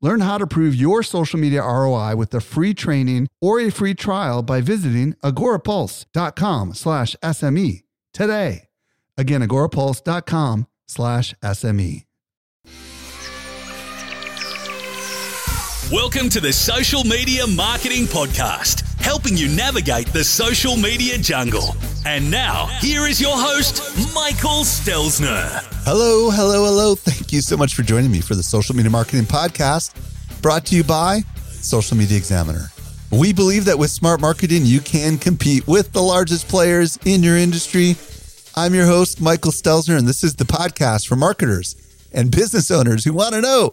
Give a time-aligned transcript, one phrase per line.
[0.00, 3.94] Learn how to prove your social media ROI with a free training or a free
[3.94, 8.68] trial by visiting agorapulse.com slash SME today.
[9.16, 12.04] Again, agorapulse.com slash SME.
[15.90, 21.74] Welcome to the Social Media Marketing Podcast, helping you navigate the social media jungle.
[22.04, 23.80] And now, here is your host,
[24.14, 25.64] Michael Stelzner.
[25.86, 26.94] Hello, hello, hello.
[26.94, 29.94] Thank you so much for joining me for the Social Media Marketing Podcast,
[30.42, 32.66] brought to you by Social Media Examiner.
[33.10, 37.38] We believe that with smart marketing, you can compete with the largest players in your
[37.38, 37.96] industry.
[38.56, 41.76] I'm your host, Michael Stelzner, and this is the podcast for marketers
[42.12, 43.72] and business owners who want to know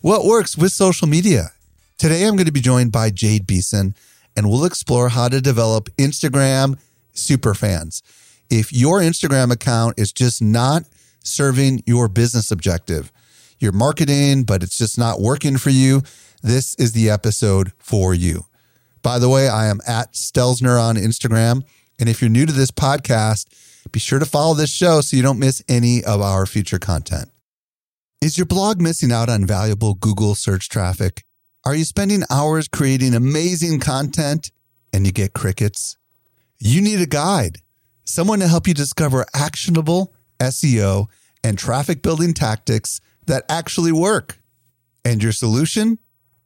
[0.00, 1.52] what works with social media.
[1.98, 3.94] Today, I'm going to be joined by Jade Beason,
[4.36, 6.78] and we'll explore how to develop Instagram
[7.12, 8.02] super fans.
[8.50, 10.84] If your Instagram account is just not
[11.22, 13.12] serving your business objective,
[13.58, 16.02] you're marketing, but it's just not working for you,
[16.42, 18.46] this is the episode for you.
[19.02, 21.64] By the way, I am at Stelzner on Instagram.
[21.98, 23.46] And if you're new to this podcast,
[23.90, 27.30] be sure to follow this show so you don't miss any of our future content.
[28.20, 31.24] Is your blog missing out on valuable Google search traffic?
[31.64, 34.50] Are you spending hours creating amazing content
[34.92, 35.96] and you get crickets?
[36.58, 37.58] You need a guide,
[38.04, 41.06] someone to help you discover actionable SEO
[41.44, 44.40] and traffic building tactics that actually work.
[45.04, 46.00] And your solution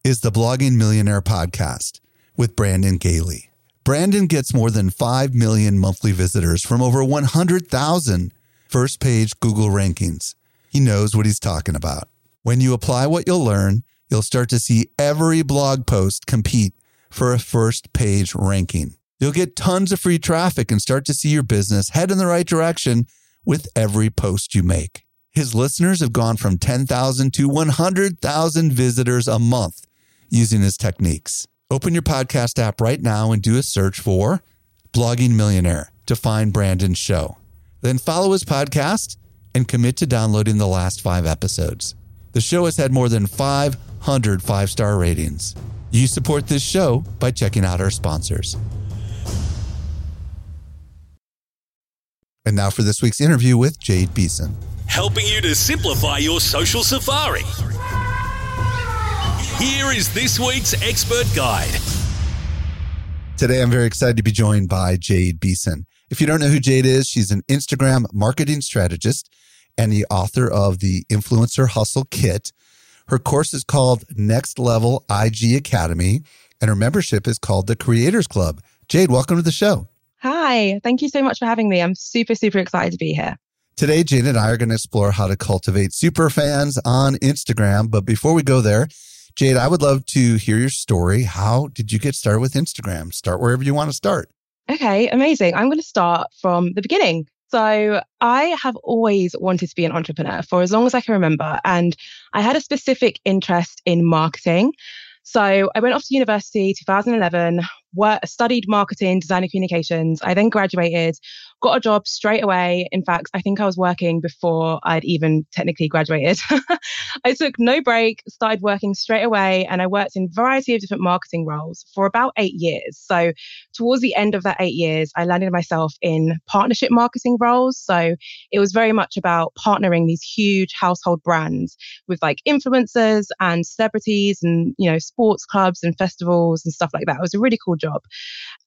[0.05, 2.01] is the Blogging Millionaire podcast
[2.37, 3.49] with Brandon Gaille.
[3.85, 8.35] Brandon gets more than 5 million monthly visitors from over 100,000
[8.69, 10.35] first page Google rankings.
[10.69, 12.11] He knows what he's talking about.
[12.43, 16.75] When you apply what you'll learn, you'll start to see every blog post compete
[17.11, 18.95] for a first page ranking.
[19.19, 22.27] You'll get tons of free traffic and start to see your business head in the
[22.27, 23.07] right direction
[23.45, 25.05] with every post you make.
[25.33, 29.87] His listeners have gone from 10,000 to 100,000 visitors a month
[30.29, 31.47] using his techniques.
[31.71, 34.43] Open your podcast app right now and do a search for
[34.93, 37.39] Blogging Millionaire to find Brandon's show.
[37.81, 39.17] Then follow his podcast
[39.55, 41.95] and commit to downloading the last five episodes.
[42.33, 43.27] The show has had more than
[44.01, 45.55] 500 five star ratings.
[45.91, 48.57] You support this show by checking out our sponsors.
[52.45, 54.55] And now for this week's interview with Jade Beason.
[54.87, 57.43] Helping you to simplify your social safari.
[59.59, 61.81] Here is this week's expert guide.
[63.37, 65.87] Today, I'm very excited to be joined by Jade Beason.
[66.09, 69.29] If you don't know who Jade is, she's an Instagram marketing strategist
[69.77, 72.53] and the author of the Influencer Hustle Kit.
[73.09, 76.23] Her course is called Next Level IG Academy,
[76.61, 78.61] and her membership is called the Creators Club.
[78.89, 79.89] Jade, welcome to the show.
[80.23, 81.81] Hi, thank you so much for having me.
[81.81, 83.37] I'm super, super excited to be here.
[83.77, 87.93] Today, Jade and I are going to explore how to cultivate super fans on Instagram.
[87.93, 88.89] But before we go there,
[89.37, 91.23] Jade, I would love to hear your story.
[91.23, 93.15] How did you get started with Instagram?
[93.15, 94.31] Start wherever you want to start.
[94.69, 95.55] Okay, amazing.
[95.55, 97.29] I'm going to start from the beginning.
[97.57, 101.15] So I have always wanted to be an entrepreneur for as long as I can
[101.15, 101.59] remember.
[101.65, 101.97] And
[102.35, 104.75] I had a specific interest in marketing.
[105.23, 107.63] So I went off to university 2011,
[107.97, 110.21] worked, studied marketing, design and communications.
[110.23, 111.17] I then graduated,
[111.63, 112.89] got a job straight away.
[112.93, 116.39] In fact, I think I was working before I'd even technically graduated.
[117.25, 120.81] I took no break, started working straight away, and I worked in a variety of
[120.81, 122.99] different marketing roles for about eight years.
[122.99, 123.33] So
[123.75, 127.79] towards the end of that eight years, I landed myself in partnership marketing roles.
[127.79, 128.17] So
[128.53, 134.41] it was very much about partnering these huge household brands with like influencers and celebrities
[134.43, 137.17] and, you know, sports clubs and festivals and stuff like that.
[137.17, 137.86] It was a really cool job.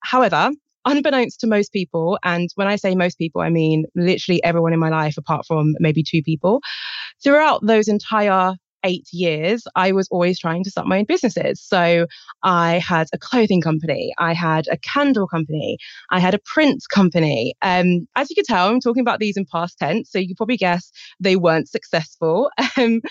[0.02, 0.52] However,
[0.86, 4.80] unbeknownst to most people, and when I say most people, I mean literally everyone in
[4.80, 6.62] my life apart from maybe two people,
[7.24, 11.62] throughout those entire eight years, I was always trying to start my own businesses.
[11.62, 12.06] So
[12.44, 15.78] I had a clothing company, I had a candle company,
[16.12, 17.56] I had a print company.
[17.62, 20.58] Um, as you can tell, I'm talking about these in past tense, so you probably
[20.58, 22.50] guess they weren't successful.
[22.78, 23.02] Um,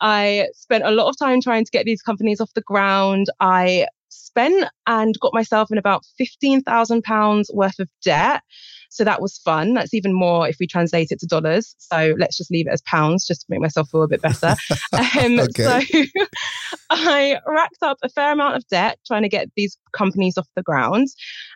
[0.00, 3.26] I spent a lot of time trying to get these companies off the ground.
[3.40, 3.86] I
[4.30, 8.42] spent and got myself in about £15,000 worth of debt.
[8.90, 9.74] So that was fun.
[9.74, 11.76] That's even more if we translate it to dollars.
[11.78, 14.56] So let's just leave it as pounds just to make myself feel a bit better.
[14.92, 15.82] um, okay.
[15.82, 16.04] So
[16.90, 20.62] I racked up a fair amount of debt trying to get these companies off the
[20.62, 21.06] ground.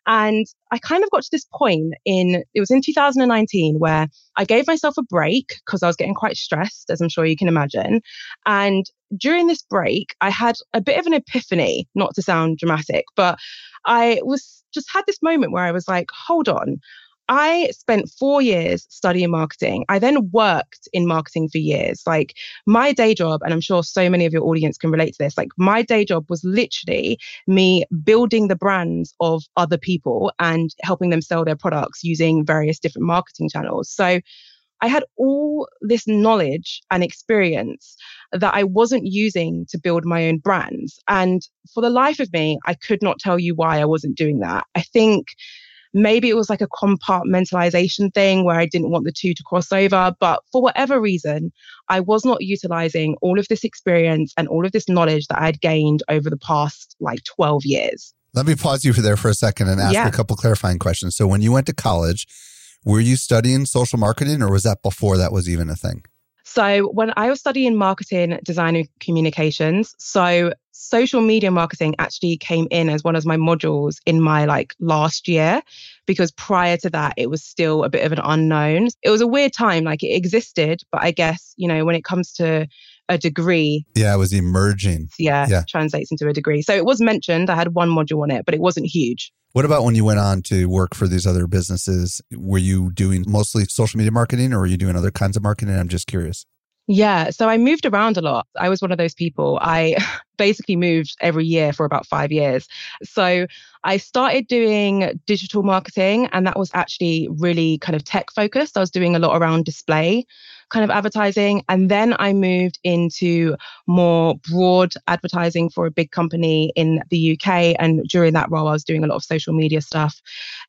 [0.06, 4.06] And I kind of got to this point in, it was in 2019 where
[4.36, 7.36] I gave myself a break because I was getting quite stressed, as I'm sure you
[7.36, 8.00] can imagine.
[8.46, 8.84] And
[9.16, 13.38] during this break, I had a bit of an epiphany, not to sound dramatic, but
[13.84, 16.80] I was just had this moment where I was like, hold on,
[17.28, 19.84] I spent four years studying marketing.
[19.88, 22.02] I then worked in marketing for years.
[22.06, 22.34] Like
[22.66, 25.38] my day job, and I'm sure so many of your audience can relate to this,
[25.38, 31.10] like my day job was literally me building the brands of other people and helping
[31.10, 33.88] them sell their products using various different marketing channels.
[33.90, 34.20] So
[34.80, 37.96] I had all this knowledge and experience
[38.32, 40.98] that I wasn't using to build my own brands.
[41.08, 41.40] And
[41.72, 44.66] for the life of me, I could not tell you why I wasn't doing that.
[44.74, 45.28] I think
[45.94, 49.72] Maybe it was like a compartmentalization thing where I didn't want the two to cross
[49.72, 50.14] over.
[50.20, 51.52] But for whatever reason,
[51.88, 55.60] I was not utilizing all of this experience and all of this knowledge that I'd
[55.60, 58.12] gained over the past like 12 years.
[58.34, 60.08] Let me pause you for there for a second and ask yeah.
[60.08, 61.16] a couple clarifying questions.
[61.16, 62.26] So when you went to college,
[62.84, 66.04] were you studying social marketing or was that before that was even a thing?
[66.44, 72.66] So when I was studying marketing, design and communications, so social media marketing actually came
[72.70, 75.62] in as one of my modules in my like last year
[76.06, 78.88] because prior to that it was still a bit of an unknown.
[79.02, 82.04] It was a weird time like it existed but I guess you know when it
[82.04, 82.66] comes to
[83.08, 87.02] a degree yeah it was emerging yeah, yeah translates into a degree so it was
[87.02, 90.04] mentioned I had one module on it but it wasn't huge what about when you
[90.04, 92.20] went on to work for these other businesses?
[92.32, 95.78] Were you doing mostly social media marketing or were you doing other kinds of marketing?
[95.78, 96.44] I'm just curious.
[96.86, 97.30] Yeah.
[97.30, 98.46] So I moved around a lot.
[98.58, 99.58] I was one of those people.
[99.62, 99.96] I
[100.36, 102.66] basically moved every year for about five years.
[103.02, 103.46] So
[103.84, 108.76] I started doing digital marketing, and that was actually really kind of tech focused.
[108.76, 110.26] I was doing a lot around display
[110.70, 111.62] kind of advertising.
[111.68, 113.56] And then I moved into
[113.86, 117.76] more broad advertising for a big company in the UK.
[117.78, 120.20] And during that role, I was doing a lot of social media stuff.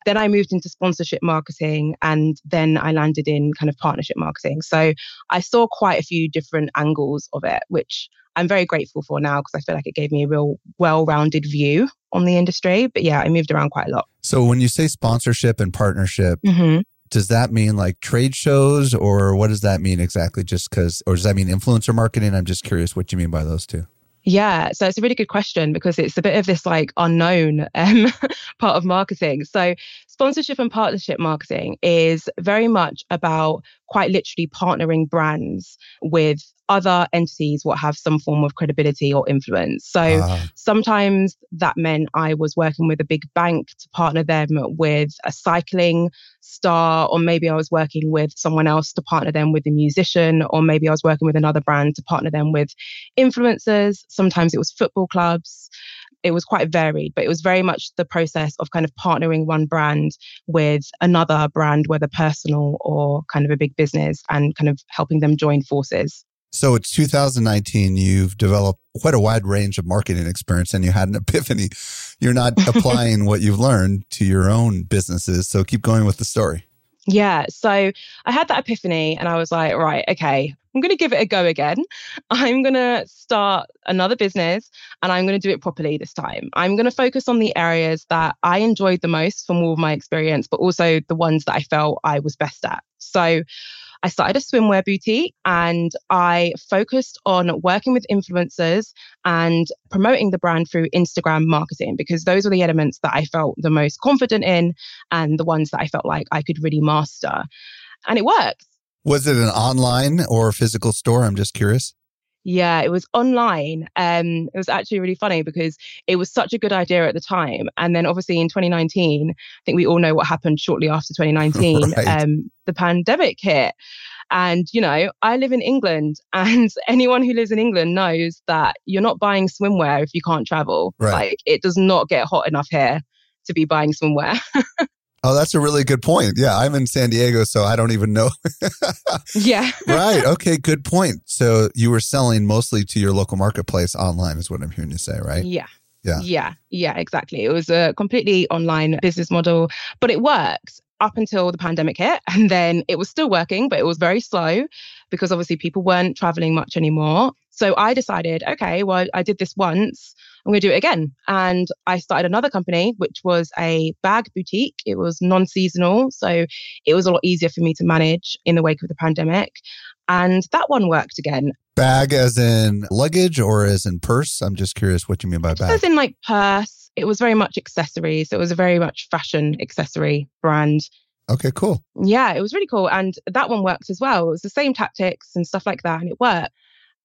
[0.04, 4.62] Then I moved into sponsorship marketing and then I landed in kind of partnership marketing.
[4.62, 4.92] So
[5.30, 9.40] I saw quite a few different angles of it, which I'm very grateful for now
[9.40, 12.86] because I feel like it gave me a real well rounded view on the industry.
[12.86, 14.08] But yeah, I moved around quite a lot.
[14.20, 19.34] So when you say sponsorship and partnership, mm-hmm does that mean like trade shows or
[19.36, 20.44] what does that mean exactly?
[20.44, 22.34] Just because or does that mean influencer marketing?
[22.34, 23.86] I'm just curious what you mean by those two.
[24.28, 27.68] Yeah, so it's a really good question because it's a bit of this like unknown
[27.76, 28.06] um,
[28.58, 29.44] part of marketing.
[29.44, 29.76] So,
[30.16, 36.40] sponsorship and partnership marketing is very much about quite literally partnering brands with
[36.70, 39.86] other entities what have some form of credibility or influence.
[39.86, 40.40] So uh.
[40.54, 44.48] sometimes that meant I was working with a big bank to partner them
[44.78, 46.08] with a cycling
[46.40, 50.42] star, or maybe I was working with someone else to partner them with a musician,
[50.48, 52.70] or maybe I was working with another brand to partner them with
[53.18, 53.98] influencers.
[54.08, 55.68] Sometimes it was football clubs
[56.26, 59.46] it was quite varied, but it was very much the process of kind of partnering
[59.46, 60.10] one brand
[60.48, 65.20] with another brand, whether personal or kind of a big business, and kind of helping
[65.20, 66.24] them join forces.
[66.52, 67.96] So it's 2019.
[67.96, 71.68] You've developed quite a wide range of marketing experience and you had an epiphany.
[72.18, 75.48] You're not applying what you've learned to your own businesses.
[75.48, 76.64] So keep going with the story.
[77.06, 77.46] Yeah.
[77.48, 81.12] So I had that epiphany and I was like, right, okay, I'm going to give
[81.12, 81.78] it a go again.
[82.30, 84.70] I'm going to start another business
[85.02, 86.50] and I'm going to do it properly this time.
[86.54, 89.78] I'm going to focus on the areas that I enjoyed the most from all of
[89.78, 92.82] my experience, but also the ones that I felt I was best at.
[92.98, 93.42] So
[94.02, 98.92] I started a swimwear boutique and I focused on working with influencers
[99.24, 103.56] and promoting the brand through Instagram marketing because those were the elements that I felt
[103.58, 104.74] the most confident in
[105.10, 107.44] and the ones that I felt like I could really master.
[108.06, 108.66] And it worked.
[109.04, 111.24] Was it an online or physical store?
[111.24, 111.94] I'm just curious.
[112.48, 113.88] Yeah, it was online.
[113.96, 115.76] Um, it was actually really funny because
[116.06, 117.68] it was such a good idea at the time.
[117.76, 119.34] And then obviously in 2019, I
[119.64, 121.66] think we all know what happened shortly after 2019.
[121.96, 122.06] Right.
[122.06, 123.74] Um, the pandemic hit.
[124.30, 128.76] And, you know, I live in England, and anyone who lives in England knows that
[128.84, 130.94] you're not buying swimwear if you can't travel.
[130.98, 131.12] Right.
[131.12, 133.00] Like, it does not get hot enough here
[133.46, 134.38] to be buying swimwear.
[135.28, 136.34] Oh, that's a really good point.
[136.36, 138.30] Yeah, I'm in San Diego, so I don't even know.
[139.34, 139.72] yeah.
[139.88, 140.24] right.
[140.36, 140.56] Okay.
[140.56, 141.22] Good point.
[141.24, 144.98] So you were selling mostly to your local marketplace online, is what I'm hearing you
[144.98, 145.44] say, right?
[145.44, 145.66] Yeah.
[146.04, 146.20] Yeah.
[146.22, 146.54] Yeah.
[146.70, 146.96] Yeah.
[146.96, 147.42] Exactly.
[147.44, 149.68] It was a completely online business model,
[149.98, 152.20] but it worked up until the pandemic hit.
[152.28, 154.66] And then it was still working, but it was very slow
[155.10, 157.32] because obviously people weren't traveling much anymore.
[157.50, 160.14] So I decided, okay, well, I did this once
[160.46, 161.12] I'm going to do it again.
[161.26, 164.76] And I started another company, which was a bag boutique.
[164.86, 166.12] It was non seasonal.
[166.12, 166.46] So
[166.86, 169.50] it was a lot easier for me to manage in the wake of the pandemic.
[170.08, 171.50] And that one worked again.
[171.74, 174.40] Bag as in luggage or as in purse?
[174.40, 175.70] I'm just curious what you mean by bag.
[175.70, 176.90] As in like purse.
[176.94, 178.32] It was very much accessories.
[178.32, 180.80] It was a very much fashion accessory brand.
[181.28, 181.82] Okay, cool.
[182.00, 182.88] Yeah, it was really cool.
[182.88, 184.28] And that one worked as well.
[184.28, 186.00] It was the same tactics and stuff like that.
[186.00, 186.52] And it worked.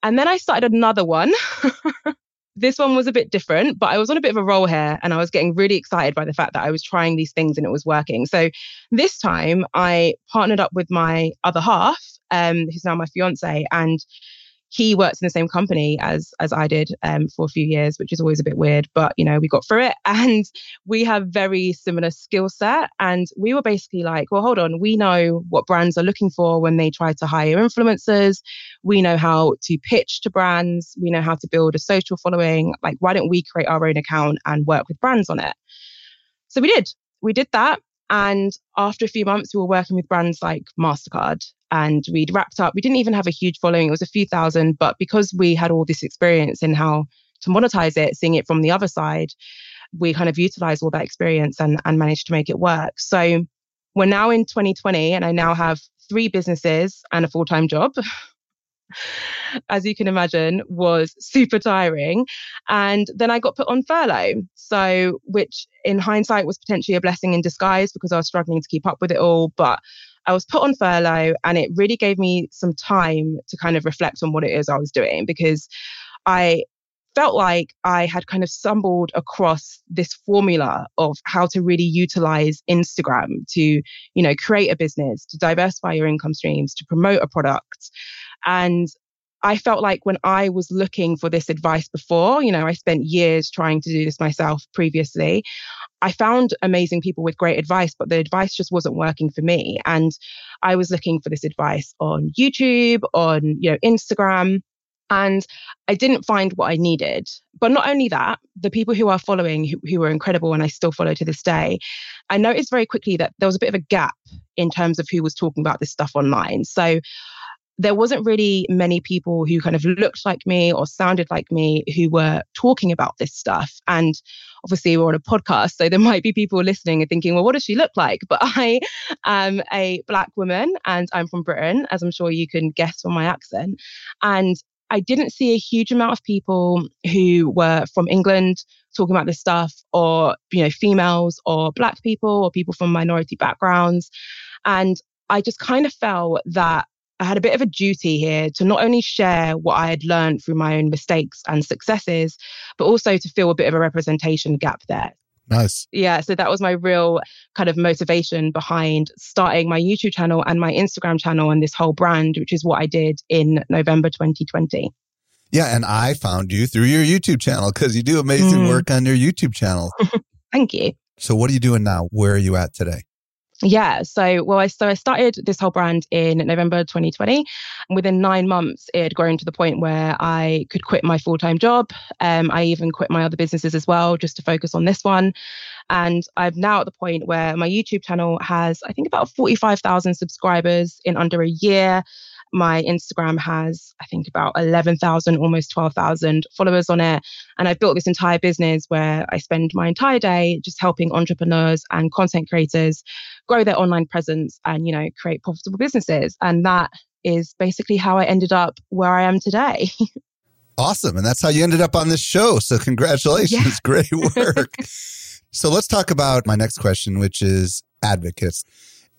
[0.03, 1.31] And then I started another one.
[2.61, 4.67] this one was a bit different, but I was on a bit of a roll
[4.67, 7.33] here and I was getting really excited by the fact that I was trying these
[7.33, 8.25] things and it was working.
[8.25, 8.49] So
[8.91, 11.99] this time I partnered up with my other half,
[12.29, 13.99] um, who's now my fiance, and
[14.71, 17.97] he worked in the same company as as I did um, for a few years,
[17.97, 20.45] which is always a bit weird, but you know we got through it, and
[20.85, 22.89] we have very similar skill set.
[22.99, 26.61] And we were basically like, well, hold on, we know what brands are looking for
[26.61, 28.41] when they try to hire influencers.
[28.81, 30.95] We know how to pitch to brands.
[31.01, 32.73] We know how to build a social following.
[32.81, 35.53] Like, why don't we create our own account and work with brands on it?
[36.47, 36.87] So we did.
[37.21, 37.81] We did that.
[38.09, 42.59] And after a few months, we were working with brands like MasterCard and we'd wrapped
[42.59, 42.73] up.
[42.75, 45.55] We didn't even have a huge following, it was a few thousand, but because we
[45.55, 47.05] had all this experience in how
[47.41, 49.29] to monetize it, seeing it from the other side,
[49.97, 52.93] we kind of utilized all that experience and, and managed to make it work.
[52.97, 53.45] So
[53.95, 57.93] we're now in 2020 and I now have three businesses and a full time job.
[59.69, 62.25] as you can imagine, was super tiring.
[62.69, 64.43] And then I got put on furlough.
[64.55, 68.67] So, which in hindsight was potentially a blessing in disguise because I was struggling to
[68.67, 69.49] keep up with it all.
[69.55, 69.79] But
[70.27, 73.85] I was put on furlough and it really gave me some time to kind of
[73.85, 75.67] reflect on what it is I was doing because
[76.25, 76.63] I
[77.15, 82.63] felt like I had kind of stumbled across this formula of how to really utilize
[82.69, 87.27] Instagram to, you know, create a business, to diversify your income streams, to promote a
[87.27, 87.91] product.
[88.45, 88.87] And
[89.43, 93.05] I felt like when I was looking for this advice before, you know, I spent
[93.05, 95.43] years trying to do this myself previously.
[96.01, 99.79] I found amazing people with great advice, but the advice just wasn't working for me.
[99.85, 100.11] And
[100.63, 104.61] I was looking for this advice on YouTube, on, you know, Instagram.
[105.09, 105.45] And
[105.89, 107.27] I didn't find what I needed.
[107.59, 110.67] But not only that, the people who are following, who, who were incredible and I
[110.67, 111.79] still follow to this day,
[112.29, 114.15] I noticed very quickly that there was a bit of a gap
[114.55, 116.63] in terms of who was talking about this stuff online.
[116.63, 117.01] So
[117.81, 121.83] there wasn't really many people who kind of looked like me or sounded like me
[121.95, 123.71] who were talking about this stuff.
[123.87, 124.13] And
[124.63, 127.53] obviously, we're on a podcast, so there might be people listening and thinking, well, what
[127.53, 128.21] does she look like?
[128.29, 128.79] But I
[129.25, 133.13] am a Black woman and I'm from Britain, as I'm sure you can guess from
[133.13, 133.81] my accent.
[134.21, 134.55] And
[134.91, 138.57] I didn't see a huge amount of people who were from England
[138.95, 143.37] talking about this stuff, or, you know, females or Black people or people from minority
[143.37, 144.11] backgrounds.
[144.65, 144.97] And
[145.29, 146.87] I just kind of felt that
[147.21, 150.03] I had a bit of a duty here to not only share what I had
[150.03, 152.35] learned through my own mistakes and successes,
[152.79, 155.13] but also to fill a bit of a representation gap there.
[155.47, 155.87] Nice.
[155.91, 156.21] Yeah.
[156.21, 157.19] So that was my real
[157.55, 161.93] kind of motivation behind starting my YouTube channel and my Instagram channel and this whole
[161.93, 164.89] brand, which is what I did in November 2020.
[165.51, 165.75] Yeah.
[165.75, 168.69] And I found you through your YouTube channel because you do amazing mm.
[168.69, 169.91] work on your YouTube channel.
[170.51, 170.93] Thank you.
[171.19, 172.07] So, what are you doing now?
[172.11, 173.03] Where are you at today?
[173.63, 174.01] Yeah.
[174.01, 177.45] So, well, I so I started this whole brand in November 2020.
[177.89, 181.17] And Within nine months, it had grown to the point where I could quit my
[181.19, 181.91] full time job.
[182.19, 185.33] Um, I even quit my other businesses as well, just to focus on this one.
[185.89, 190.15] And I'm now at the point where my YouTube channel has, I think, about 45,000
[190.15, 192.03] subscribers in under a year
[192.53, 197.23] my Instagram has, I think, about 11,000, almost 12,000 followers on it.
[197.57, 201.83] And I've built this entire business where I spend my entire day just helping entrepreneurs
[201.91, 203.03] and content creators
[203.47, 206.35] grow their online presence and, you know, create profitable businesses.
[206.41, 206.91] And that
[207.23, 209.89] is basically how I ended up where I am today.
[210.77, 211.17] awesome.
[211.17, 212.59] And that's how you ended up on this show.
[212.59, 213.65] So, congratulations.
[213.65, 213.71] Yeah.
[213.83, 214.75] Great work.
[214.81, 218.63] so, let's talk about my next question, which is advocates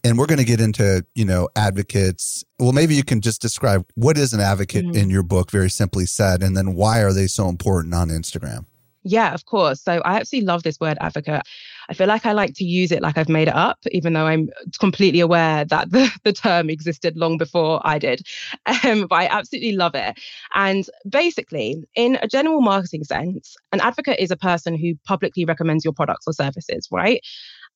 [0.04, 2.44] and we're going to get into you know advocates.
[2.59, 4.97] Well maybe you can just describe what is an advocate mm-hmm.
[4.97, 8.66] in your book very simply said and then why are they so important on instagram?
[9.04, 9.82] Yeah of course.
[9.82, 11.42] So i absolutely love this word advocate.
[11.88, 14.26] I feel like i like to use it like i've made it up even though
[14.26, 18.23] i'm completely aware that the, the term existed long before i did.
[18.85, 20.18] Um, but i absolutely love it.
[20.54, 25.85] And basically in a general marketing sense an advocate is a person who publicly recommends
[25.85, 27.21] your products or services right?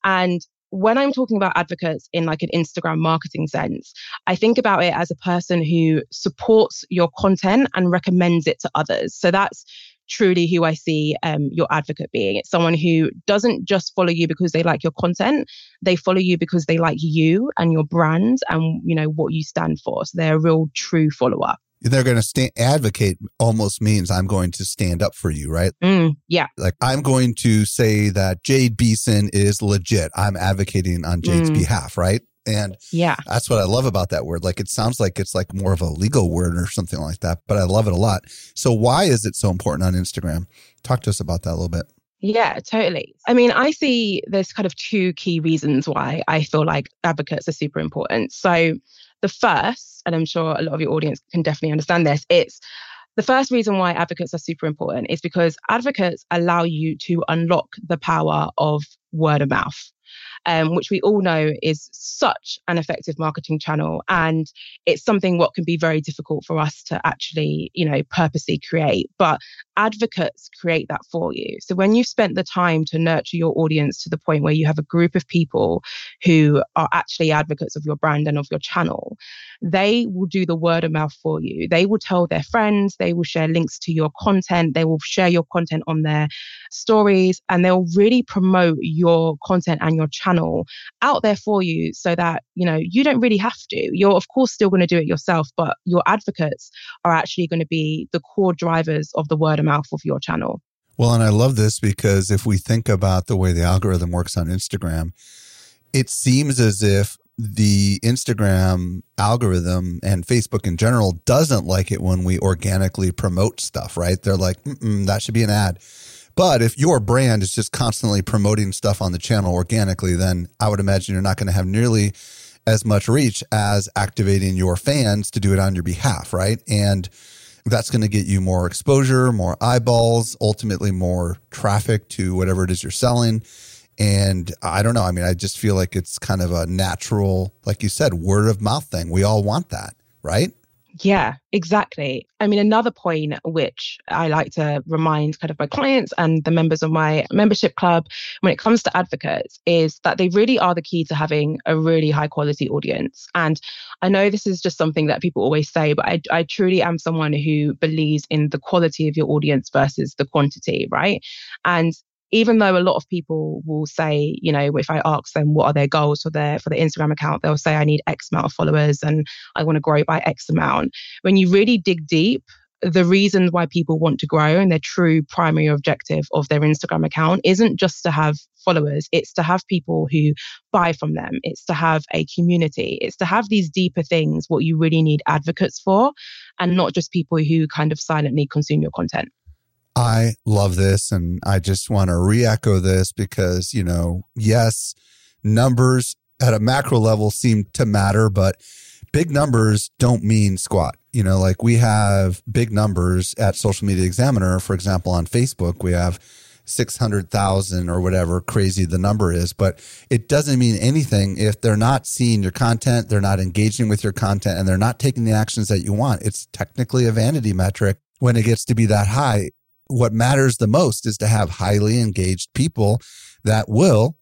[0.05, 3.93] And when I'm talking about advocates in like an Instagram marketing sense,
[4.27, 8.71] I think about it as a person who supports your content and recommends it to
[8.75, 9.15] others.
[9.15, 9.65] So that's
[10.09, 12.37] truly who I see um, your advocate being.
[12.37, 15.49] It's someone who doesn't just follow you because they like your content;
[15.83, 19.43] they follow you because they like you and your brand and you know what you
[19.43, 20.05] stand for.
[20.05, 21.57] So they're a real true follower.
[21.83, 25.73] They're going to stand advocate almost means I'm going to stand up for you, right?
[25.83, 26.47] Mm, yeah.
[26.57, 30.11] Like I'm going to say that Jade Beason is legit.
[30.17, 31.55] I'm advocating on Jade's Mm.
[31.55, 32.23] behalf, right?
[32.47, 33.17] And Yeah.
[33.27, 34.43] that's what I love about that word.
[34.45, 37.41] Like it sounds like it's like more of a legal word or something like that,
[37.47, 38.23] but I love it a lot.
[38.55, 40.47] So why is it so important on Instagram?
[40.83, 41.87] Talk to us about that a little bit.
[42.21, 43.15] Yeah, totally.
[43.29, 47.47] I mean, I see there's kind of two key reasons why I feel like advocates
[47.49, 48.33] are super important.
[48.33, 48.75] So,
[49.23, 52.61] the first, and I'm sure a lot of your audience can definitely understand this, it's
[53.17, 57.69] the first reason why advocates are super important is because advocates allow you to unlock
[57.87, 58.83] the power of
[59.13, 59.91] word of mouth.
[60.47, 64.47] Um, which we all know is such an effective marketing channel and
[64.87, 69.11] it's something what can be very difficult for us to actually you know purposely create
[69.19, 69.41] but
[69.77, 71.59] advocates create that for you.
[71.61, 74.67] So when you've spent the time to nurture your audience to the point where you
[74.67, 75.83] have a group of people
[76.25, 79.17] who are actually advocates of your brand and of your channel,
[79.63, 81.69] they will do the word of mouth for you.
[81.69, 85.29] They will tell their friends, they will share links to your content, they will share
[85.29, 86.29] your content on their
[86.71, 90.67] stories, and they'll really promote your content and your channel
[91.03, 93.91] out there for you so that, you know, you don't really have to.
[93.93, 96.71] You're of course still going to do it yourself, but your advocates
[97.05, 100.19] are actually going to be the core drivers of the word of mouth of your
[100.19, 100.63] channel.
[100.97, 104.37] Well, and I love this because if we think about the way the algorithm works
[104.37, 105.13] on Instagram,
[105.93, 112.25] it seems as if the Instagram algorithm and Facebook in general doesn't like it when
[112.25, 114.23] we organically promote stuff, right?
[114.23, 115.79] They're like, that should be an ad.
[116.35, 120.69] But if your brand is just constantly promoting stuff on the channel organically, then I
[120.69, 122.13] would imagine you're not going to have nearly
[122.67, 126.63] as much reach as activating your fans to do it on your behalf, right?
[126.69, 127.09] And
[127.67, 132.71] that's going to get you more exposure, more eyeballs, ultimately more traffic to whatever it
[132.71, 133.43] is you're selling.
[133.99, 135.03] And I don't know.
[135.03, 138.49] I mean, I just feel like it's kind of a natural, like you said, word
[138.49, 139.11] of mouth thing.
[139.11, 140.53] We all want that, right?
[141.03, 142.27] Yeah, exactly.
[142.41, 146.51] I mean, another point which I like to remind kind of my clients and the
[146.51, 148.07] members of my membership club
[148.41, 151.77] when it comes to advocates is that they really are the key to having a
[151.77, 153.27] really high quality audience.
[153.35, 153.61] And
[154.01, 156.99] I know this is just something that people always say, but I, I truly am
[156.99, 161.23] someone who believes in the quality of your audience versus the quantity, right?
[161.65, 161.93] And
[162.33, 165.67] even though a lot of people will say, you know, if I ask them what
[165.67, 168.47] are their goals for their for the Instagram account, they'll say I need X amount
[168.47, 170.93] of followers and I want to grow by X amount.
[171.23, 172.43] When you really dig deep,
[172.83, 177.07] the reason why people want to grow and their true primary objective of their Instagram
[177.07, 180.33] account isn't just to have followers, it's to have people who
[180.73, 184.65] buy from them, it's to have a community, it's to have these deeper things, what
[184.65, 186.13] you really need advocates for,
[186.59, 189.31] and not just people who kind of silently consume your content.
[189.97, 191.11] I love this.
[191.11, 194.95] And I just want to re echo this because, you know, yes,
[195.43, 198.61] numbers at a macro level seem to matter, but
[199.13, 200.97] big numbers don't mean squat.
[201.13, 205.83] You know, like we have big numbers at Social Media Examiner, for example, on Facebook,
[205.83, 206.21] we have
[206.67, 209.81] 600,000 or whatever crazy the number is, but
[210.11, 214.13] it doesn't mean anything if they're not seeing your content, they're not engaging with your
[214.13, 216.23] content, and they're not taking the actions that you want.
[216.23, 219.51] It's technically a vanity metric when it gets to be that high.
[219.89, 223.01] What matters the most is to have highly engaged people
[223.45, 224.17] that will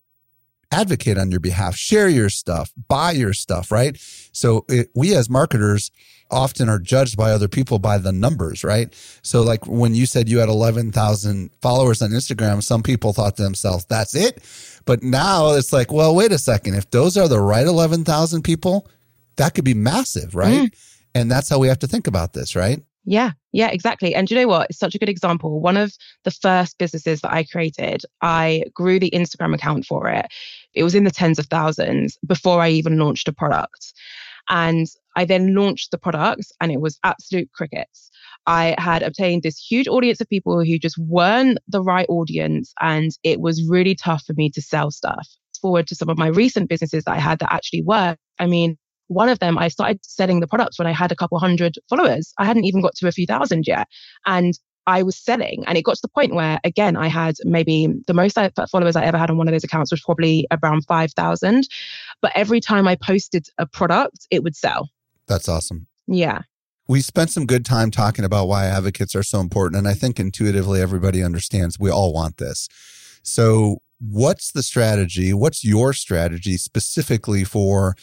[0.71, 3.97] advocate on your behalf, share your stuff, buy your stuff, right?
[4.33, 5.91] So it, we as marketers
[6.31, 8.93] often are judged by other people by the numbers, right?
[9.23, 13.43] So like when you said you had 11,000 followers on Instagram, some people thought to
[13.43, 14.43] themselves, that's it.
[14.85, 16.75] But now it's like, well, wait a second.
[16.75, 18.89] If those are the right 11,000 people,
[19.37, 20.71] that could be massive, right?
[20.71, 20.75] Mm.
[21.15, 22.83] And that's how we have to think about this, right?
[23.05, 24.15] Yeah, yeah, exactly.
[24.15, 24.69] And you know what?
[24.71, 25.61] It's such a good example.
[25.61, 25.93] One of
[26.25, 30.27] the first businesses that I created, I grew the Instagram account for it.
[30.75, 33.93] It was in the tens of thousands before I even launched a product.
[34.49, 34.87] And
[35.17, 38.11] I then launched the product and it was absolute crickets.
[38.47, 42.73] I had obtained this huge audience of people who just weren't the right audience.
[42.81, 45.27] And it was really tough for me to sell stuff.
[45.61, 48.21] Forward to some of my recent businesses that I had that actually worked.
[48.39, 48.77] I mean,
[49.15, 52.33] one of them, I started selling the products when I had a couple hundred followers.
[52.39, 53.89] I hadn't even got to a few thousand yet.
[54.27, 55.65] And I was selling.
[55.67, 58.39] And it got to the point where, again, I had maybe the most
[58.71, 61.69] followers I ever had on one of those accounts was probably around 5,000.
[62.21, 64.91] But every time I posted a product, it would sell.
[65.27, 65.87] That's awesome.
[66.07, 66.43] Yeah.
[66.87, 69.79] We spent some good time talking about why advocates are so important.
[69.79, 72.69] And I think intuitively everybody understands we all want this.
[73.23, 75.33] So, what's the strategy?
[75.33, 77.95] What's your strategy specifically for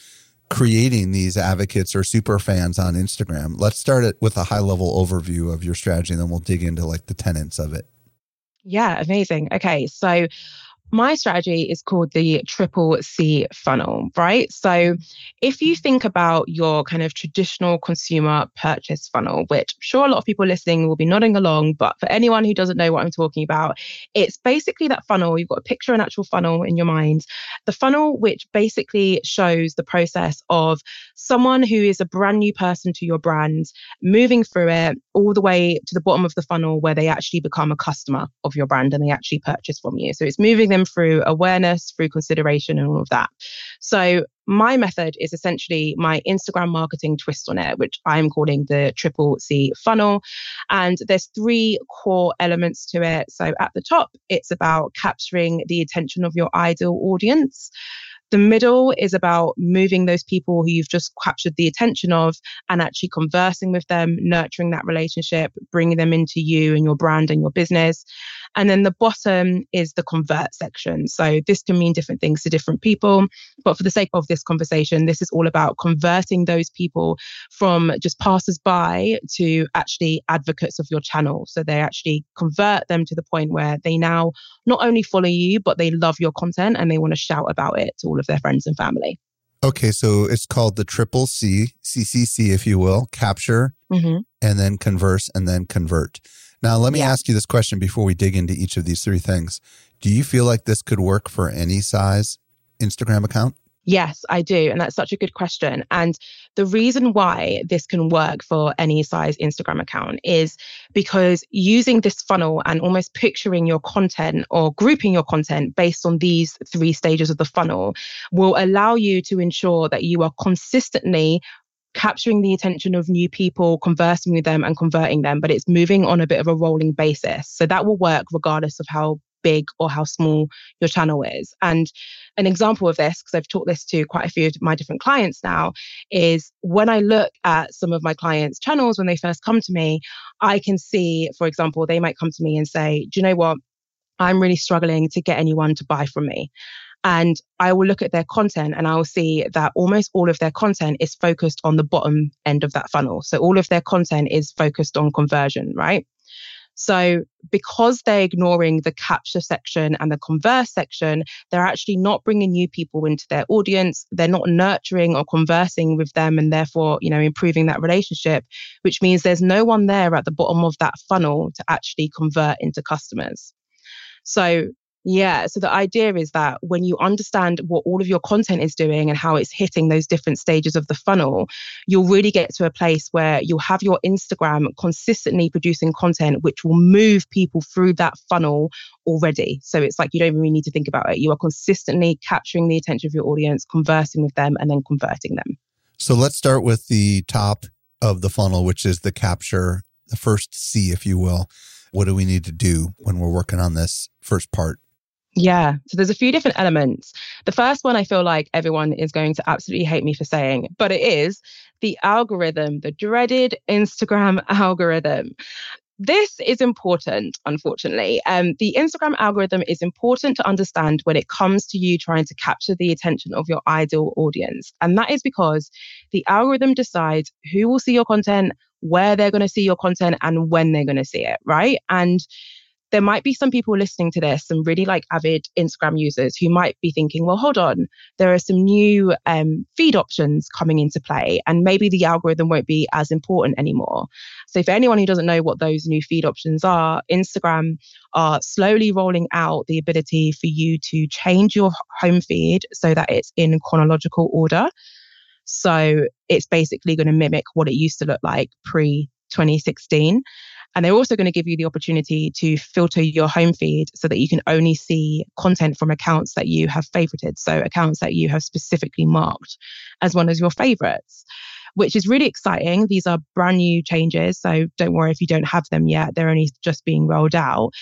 [0.52, 3.54] creating these advocates or super fans on Instagram?
[3.58, 6.62] Let's start it with a high level overview of your strategy and then we'll dig
[6.62, 7.86] into like the tenets of it.
[8.64, 9.48] Yeah, amazing.
[9.52, 9.86] Okay.
[9.86, 10.26] So,
[10.92, 14.52] my strategy is called the triple C funnel, right?
[14.52, 14.94] So
[15.40, 20.08] if you think about your kind of traditional consumer purchase funnel, which I'm sure a
[20.08, 23.04] lot of people listening will be nodding along, but for anyone who doesn't know what
[23.04, 23.78] I'm talking about,
[24.12, 25.38] it's basically that funnel.
[25.38, 27.24] You've got a picture an actual funnel in your mind.
[27.64, 30.80] The funnel, which basically shows the process of
[31.14, 33.66] someone who is a brand new person to your brand,
[34.02, 37.40] moving through it all the way to the bottom of the funnel where they actually
[37.40, 40.12] become a customer of your brand and they actually purchase from you.
[40.12, 43.30] So it's moving them through awareness, through consideration, and all of that.
[43.80, 48.92] So my method is essentially my Instagram marketing twist on it, which I'm calling the
[48.96, 50.22] triple C funnel.
[50.70, 53.30] And there's three core elements to it.
[53.30, 57.70] So at the top, it's about capturing the attention of your ideal audience.
[58.32, 62.34] The middle is about moving those people who you've just captured the attention of
[62.70, 67.30] and actually conversing with them, nurturing that relationship, bringing them into you and your brand
[67.30, 68.06] and your business.
[68.56, 71.08] And then the bottom is the convert section.
[71.08, 73.26] So this can mean different things to different people.
[73.64, 77.18] But for the sake of this conversation, this is all about converting those people
[77.50, 81.46] from just passers by to actually advocates of your channel.
[81.46, 84.32] So they actually convert them to the point where they now
[84.66, 87.78] not only follow you, but they love your content and they want to shout about
[87.78, 89.18] it to all of their friends and family.
[89.64, 94.18] Okay, so it's called the triple C, CCC, if you will, capture mm-hmm.
[94.40, 96.18] and then converse and then convert.
[96.62, 97.10] Now, let me yeah.
[97.10, 99.60] ask you this question before we dig into each of these three things.
[100.00, 102.38] Do you feel like this could work for any size
[102.80, 103.56] Instagram account?
[103.84, 104.70] Yes, I do.
[104.70, 105.84] And that's such a good question.
[105.90, 106.16] And
[106.54, 110.56] the reason why this can work for any size Instagram account is
[110.92, 116.18] because using this funnel and almost picturing your content or grouping your content based on
[116.18, 117.94] these three stages of the funnel
[118.30, 121.40] will allow you to ensure that you are consistently
[121.94, 126.04] capturing the attention of new people, conversing with them and converting them, but it's moving
[126.04, 127.48] on a bit of a rolling basis.
[127.48, 130.48] So that will work regardless of how big or how small
[130.80, 131.54] your channel is.
[131.62, 131.86] And
[132.36, 135.00] an example of this, because I've taught this to quite a few of my different
[135.00, 135.72] clients now,
[136.10, 139.72] is when I look at some of my clients' channels when they first come to
[139.72, 140.00] me,
[140.40, 143.34] I can see, for example, they might come to me and say, Do you know
[143.34, 143.58] what?
[144.18, 146.50] I'm really struggling to get anyone to buy from me.
[147.04, 150.38] And I will look at their content and I will see that almost all of
[150.38, 153.22] their content is focused on the bottom end of that funnel.
[153.22, 156.06] So all of their content is focused on conversion, right?
[156.74, 162.52] So because they're ignoring the capture section and the converse section, they're actually not bringing
[162.52, 164.06] new people into their audience.
[164.10, 168.44] They're not nurturing or conversing with them and therefore, you know, improving that relationship,
[168.82, 172.56] which means there's no one there at the bottom of that funnel to actually convert
[172.60, 173.52] into customers.
[174.24, 174.68] So
[175.04, 175.46] yeah.
[175.46, 179.08] So the idea is that when you understand what all of your content is doing
[179.08, 181.48] and how it's hitting those different stages of the funnel,
[181.86, 186.62] you'll really get to a place where you'll have your Instagram consistently producing content which
[186.64, 188.70] will move people through that funnel
[189.06, 189.60] already.
[189.62, 191.18] So it's like you don't really need to think about it.
[191.18, 195.34] You are consistently capturing the attention of your audience, conversing with them, and then converting
[195.34, 195.58] them.
[195.98, 197.66] So let's start with the top
[198.00, 201.48] of the funnel, which is the capture, the first C, if you will.
[201.92, 204.78] What do we need to do when we're working on this first part?
[205.34, 205.76] Yeah.
[205.88, 207.12] So there's a few different elements.
[207.46, 210.68] The first one I feel like everyone is going to absolutely hate me for saying,
[210.78, 211.40] but it is
[211.80, 215.30] the algorithm, the dreaded Instagram algorithm.
[215.98, 218.20] This is important, unfortunately.
[218.26, 222.34] Um, the Instagram algorithm is important to understand when it comes to you trying to
[222.34, 224.72] capture the attention of your ideal audience.
[224.80, 225.70] And that is because
[226.10, 230.16] the algorithm decides who will see your content, where they're going to see your content,
[230.22, 231.78] and when they're going to see it, right?
[231.88, 232.20] And
[232.92, 236.50] there might be some people listening to this, some really like avid Instagram users who
[236.50, 241.00] might be thinking, well, hold on, there are some new um, feed options coming into
[241.00, 244.06] play, and maybe the algorithm won't be as important anymore.
[244.46, 247.78] So, for anyone who doesn't know what those new feed options are, Instagram
[248.12, 253.10] are slowly rolling out the ability for you to change your home feed so that
[253.10, 254.68] it's in chronological order.
[255.46, 260.22] So, it's basically going to mimic what it used to look like pre 2016.
[260.74, 264.08] And they're also going to give you the opportunity to filter your home feed so
[264.08, 267.38] that you can only see content from accounts that you have favorited.
[267.38, 269.58] So accounts that you have specifically marked
[270.00, 271.24] as one of your favorites,
[271.74, 272.86] which is really exciting.
[272.86, 274.40] These are brand new changes.
[274.40, 276.14] So don't worry if you don't have them yet.
[276.14, 277.72] They're only just being rolled out.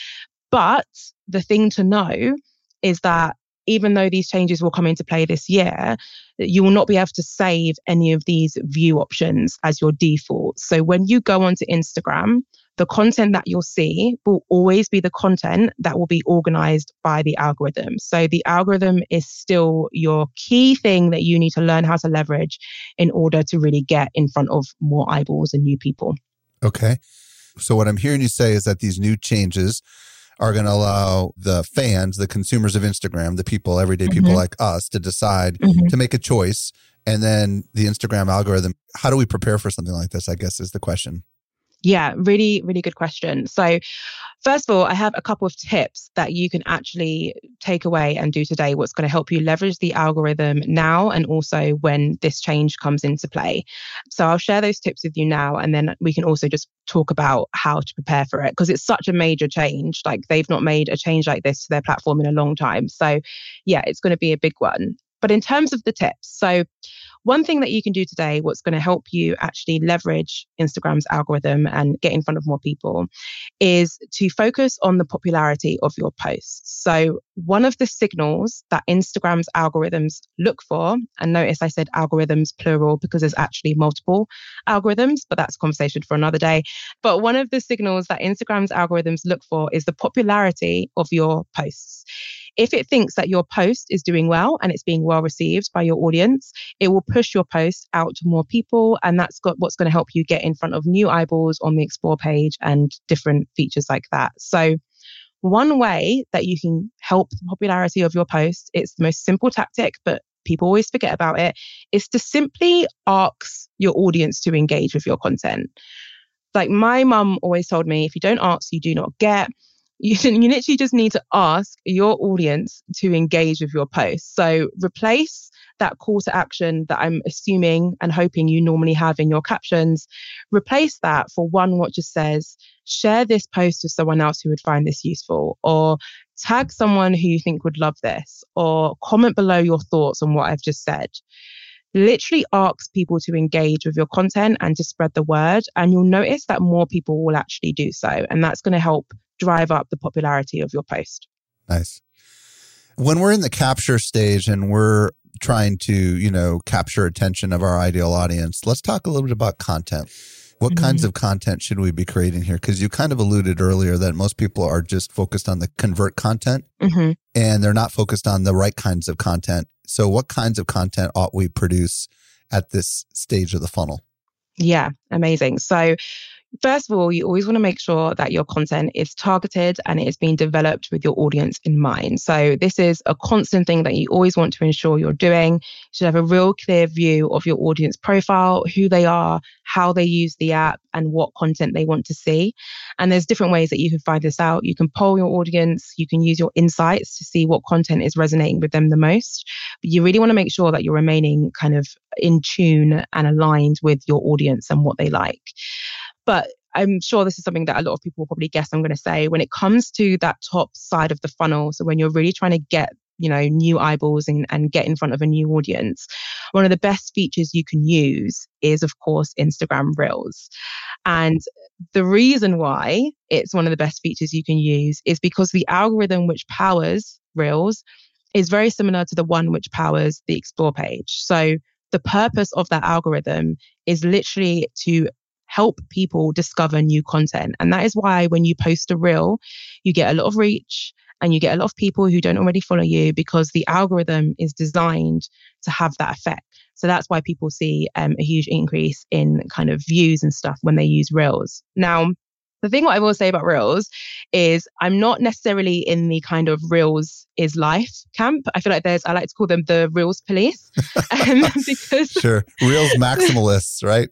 [0.50, 0.86] But
[1.28, 2.34] the thing to know
[2.82, 5.96] is that even though these changes will come into play this year,
[6.38, 10.58] you will not be able to save any of these view options as your default.
[10.58, 12.40] So when you go onto Instagram,
[12.80, 17.22] the content that you'll see will always be the content that will be organized by
[17.22, 17.98] the algorithm.
[17.98, 22.08] So the algorithm is still your key thing that you need to learn how to
[22.08, 22.58] leverage
[22.96, 26.14] in order to really get in front of more eyeballs and new people.
[26.62, 26.96] Okay.
[27.58, 29.82] So what I'm hearing you say is that these new changes
[30.38, 34.38] are going to allow the fans, the consumers of Instagram, the people, everyday people mm-hmm.
[34.38, 35.88] like us to decide mm-hmm.
[35.88, 36.72] to make a choice.
[37.04, 40.30] And then the Instagram algorithm, how do we prepare for something like this?
[40.30, 41.24] I guess is the question.
[41.82, 43.46] Yeah, really, really good question.
[43.46, 43.78] So,
[44.44, 48.16] first of all, I have a couple of tips that you can actually take away
[48.16, 52.18] and do today, what's going to help you leverage the algorithm now and also when
[52.20, 53.64] this change comes into play.
[54.10, 57.10] So, I'll share those tips with you now, and then we can also just talk
[57.10, 60.02] about how to prepare for it because it's such a major change.
[60.04, 62.88] Like, they've not made a change like this to their platform in a long time.
[62.88, 63.20] So,
[63.64, 64.96] yeah, it's going to be a big one.
[65.22, 66.64] But in terms of the tips, so
[67.24, 71.06] one thing that you can do today, what's going to help you actually leverage Instagram's
[71.10, 73.06] algorithm and get in front of more people,
[73.60, 76.82] is to focus on the popularity of your posts.
[76.82, 82.50] So, one of the signals that Instagram's algorithms look for, and notice I said algorithms
[82.58, 84.28] plural because there's actually multiple
[84.68, 86.62] algorithms, but that's a conversation for another day.
[87.02, 91.44] But one of the signals that Instagram's algorithms look for is the popularity of your
[91.56, 92.04] posts.
[92.56, 95.82] If it thinks that your post is doing well and it's being well received by
[95.82, 98.98] your audience, it will push your post out to more people.
[99.02, 101.76] And that's got what's going to help you get in front of new eyeballs on
[101.76, 104.32] the explore page and different features like that.
[104.38, 104.76] So
[105.42, 109.50] one way that you can help the popularity of your post, it's the most simple
[109.50, 111.56] tactic, but people always forget about it,
[111.92, 115.70] is to simply ask your audience to engage with your content.
[116.54, 119.48] Like my mum always told me, if you don't ask, you do not get
[120.00, 124.34] you, you literally just need to ask your audience to engage with your post.
[124.34, 129.30] So replace that call to action that I'm assuming and hoping you normally have in
[129.30, 130.06] your captions.
[130.50, 134.60] Replace that for one what just says, share this post with someone else who would
[134.60, 135.96] find this useful, or
[136.38, 140.50] tag someone who you think would love this, or comment below your thoughts on what
[140.50, 141.10] I've just said
[141.92, 145.64] literally ask people to engage with your content and to spread the word.
[145.74, 148.26] And you'll notice that more people will actually do so.
[148.30, 151.26] And that's going to help drive up the popularity of your post.
[151.68, 152.02] Nice.
[152.96, 157.62] When we're in the capture stage and we're trying to, you know, capture attention of
[157.62, 160.10] our ideal audience, let's talk a little bit about content.
[160.58, 160.84] What mm-hmm.
[160.84, 162.56] kinds of content should we be creating here?
[162.56, 166.16] Because you kind of alluded earlier that most people are just focused on the convert
[166.16, 167.12] content mm-hmm.
[167.34, 169.68] and they're not focused on the right kinds of content.
[169.86, 172.08] So, what kinds of content ought we produce
[172.52, 174.02] at this stage of the funnel?
[174.58, 175.58] Yeah, amazing.
[175.60, 175.96] So,
[176.62, 180.00] First of all, you always want to make sure that your content is targeted and
[180.00, 182.20] it is being developed with your audience in mind.
[182.20, 185.54] So, this is a constant thing that you always want to ensure you're doing.
[185.54, 185.60] You
[185.92, 190.02] should have a real clear view of your audience profile, who they are, how they
[190.02, 192.52] use the app, and what content they want to see.
[192.98, 194.64] And there's different ways that you can find this out.
[194.64, 198.16] You can poll your audience, you can use your insights to see what content is
[198.16, 199.48] resonating with them the most.
[199.82, 201.86] But you really want to make sure that you're remaining kind of
[202.16, 205.42] in tune and aligned with your audience and what they like.
[206.26, 208.82] But I'm sure this is something that a lot of people will probably guess I'm
[208.82, 211.72] going to say when it comes to that top side of the funnel.
[211.72, 214.96] So when you're really trying to get you know new eyeballs and, and get in
[214.96, 216.08] front of a new audience
[216.52, 220.48] one of the best features you can use is of course instagram reels
[221.04, 221.40] and
[221.92, 225.66] the reason why it's one of the best features you can use is because the
[225.68, 227.84] algorithm which powers reels
[228.34, 231.56] is very similar to the one which powers the explore page so
[231.92, 233.56] the purpose of that algorithm
[233.86, 235.08] is literally to
[235.50, 237.56] help people discover new content.
[237.58, 239.38] And that is why when you post a reel,
[239.82, 242.38] you get a lot of reach and you get a lot of people who don't
[242.38, 245.28] already follow you because the algorithm is designed
[245.62, 246.42] to have that effect.
[246.74, 250.58] So that's why people see um, a huge increase in kind of views and stuff
[250.62, 251.62] when they use reels.
[251.74, 252.10] Now,
[252.62, 253.88] the thing what I will say about Reels
[254.32, 258.46] is I'm not necessarily in the kind of Reels is life camp.
[258.54, 260.70] I feel like there's I like to call them the Reels police
[261.10, 264.08] um, because sure Reels maximalists, right?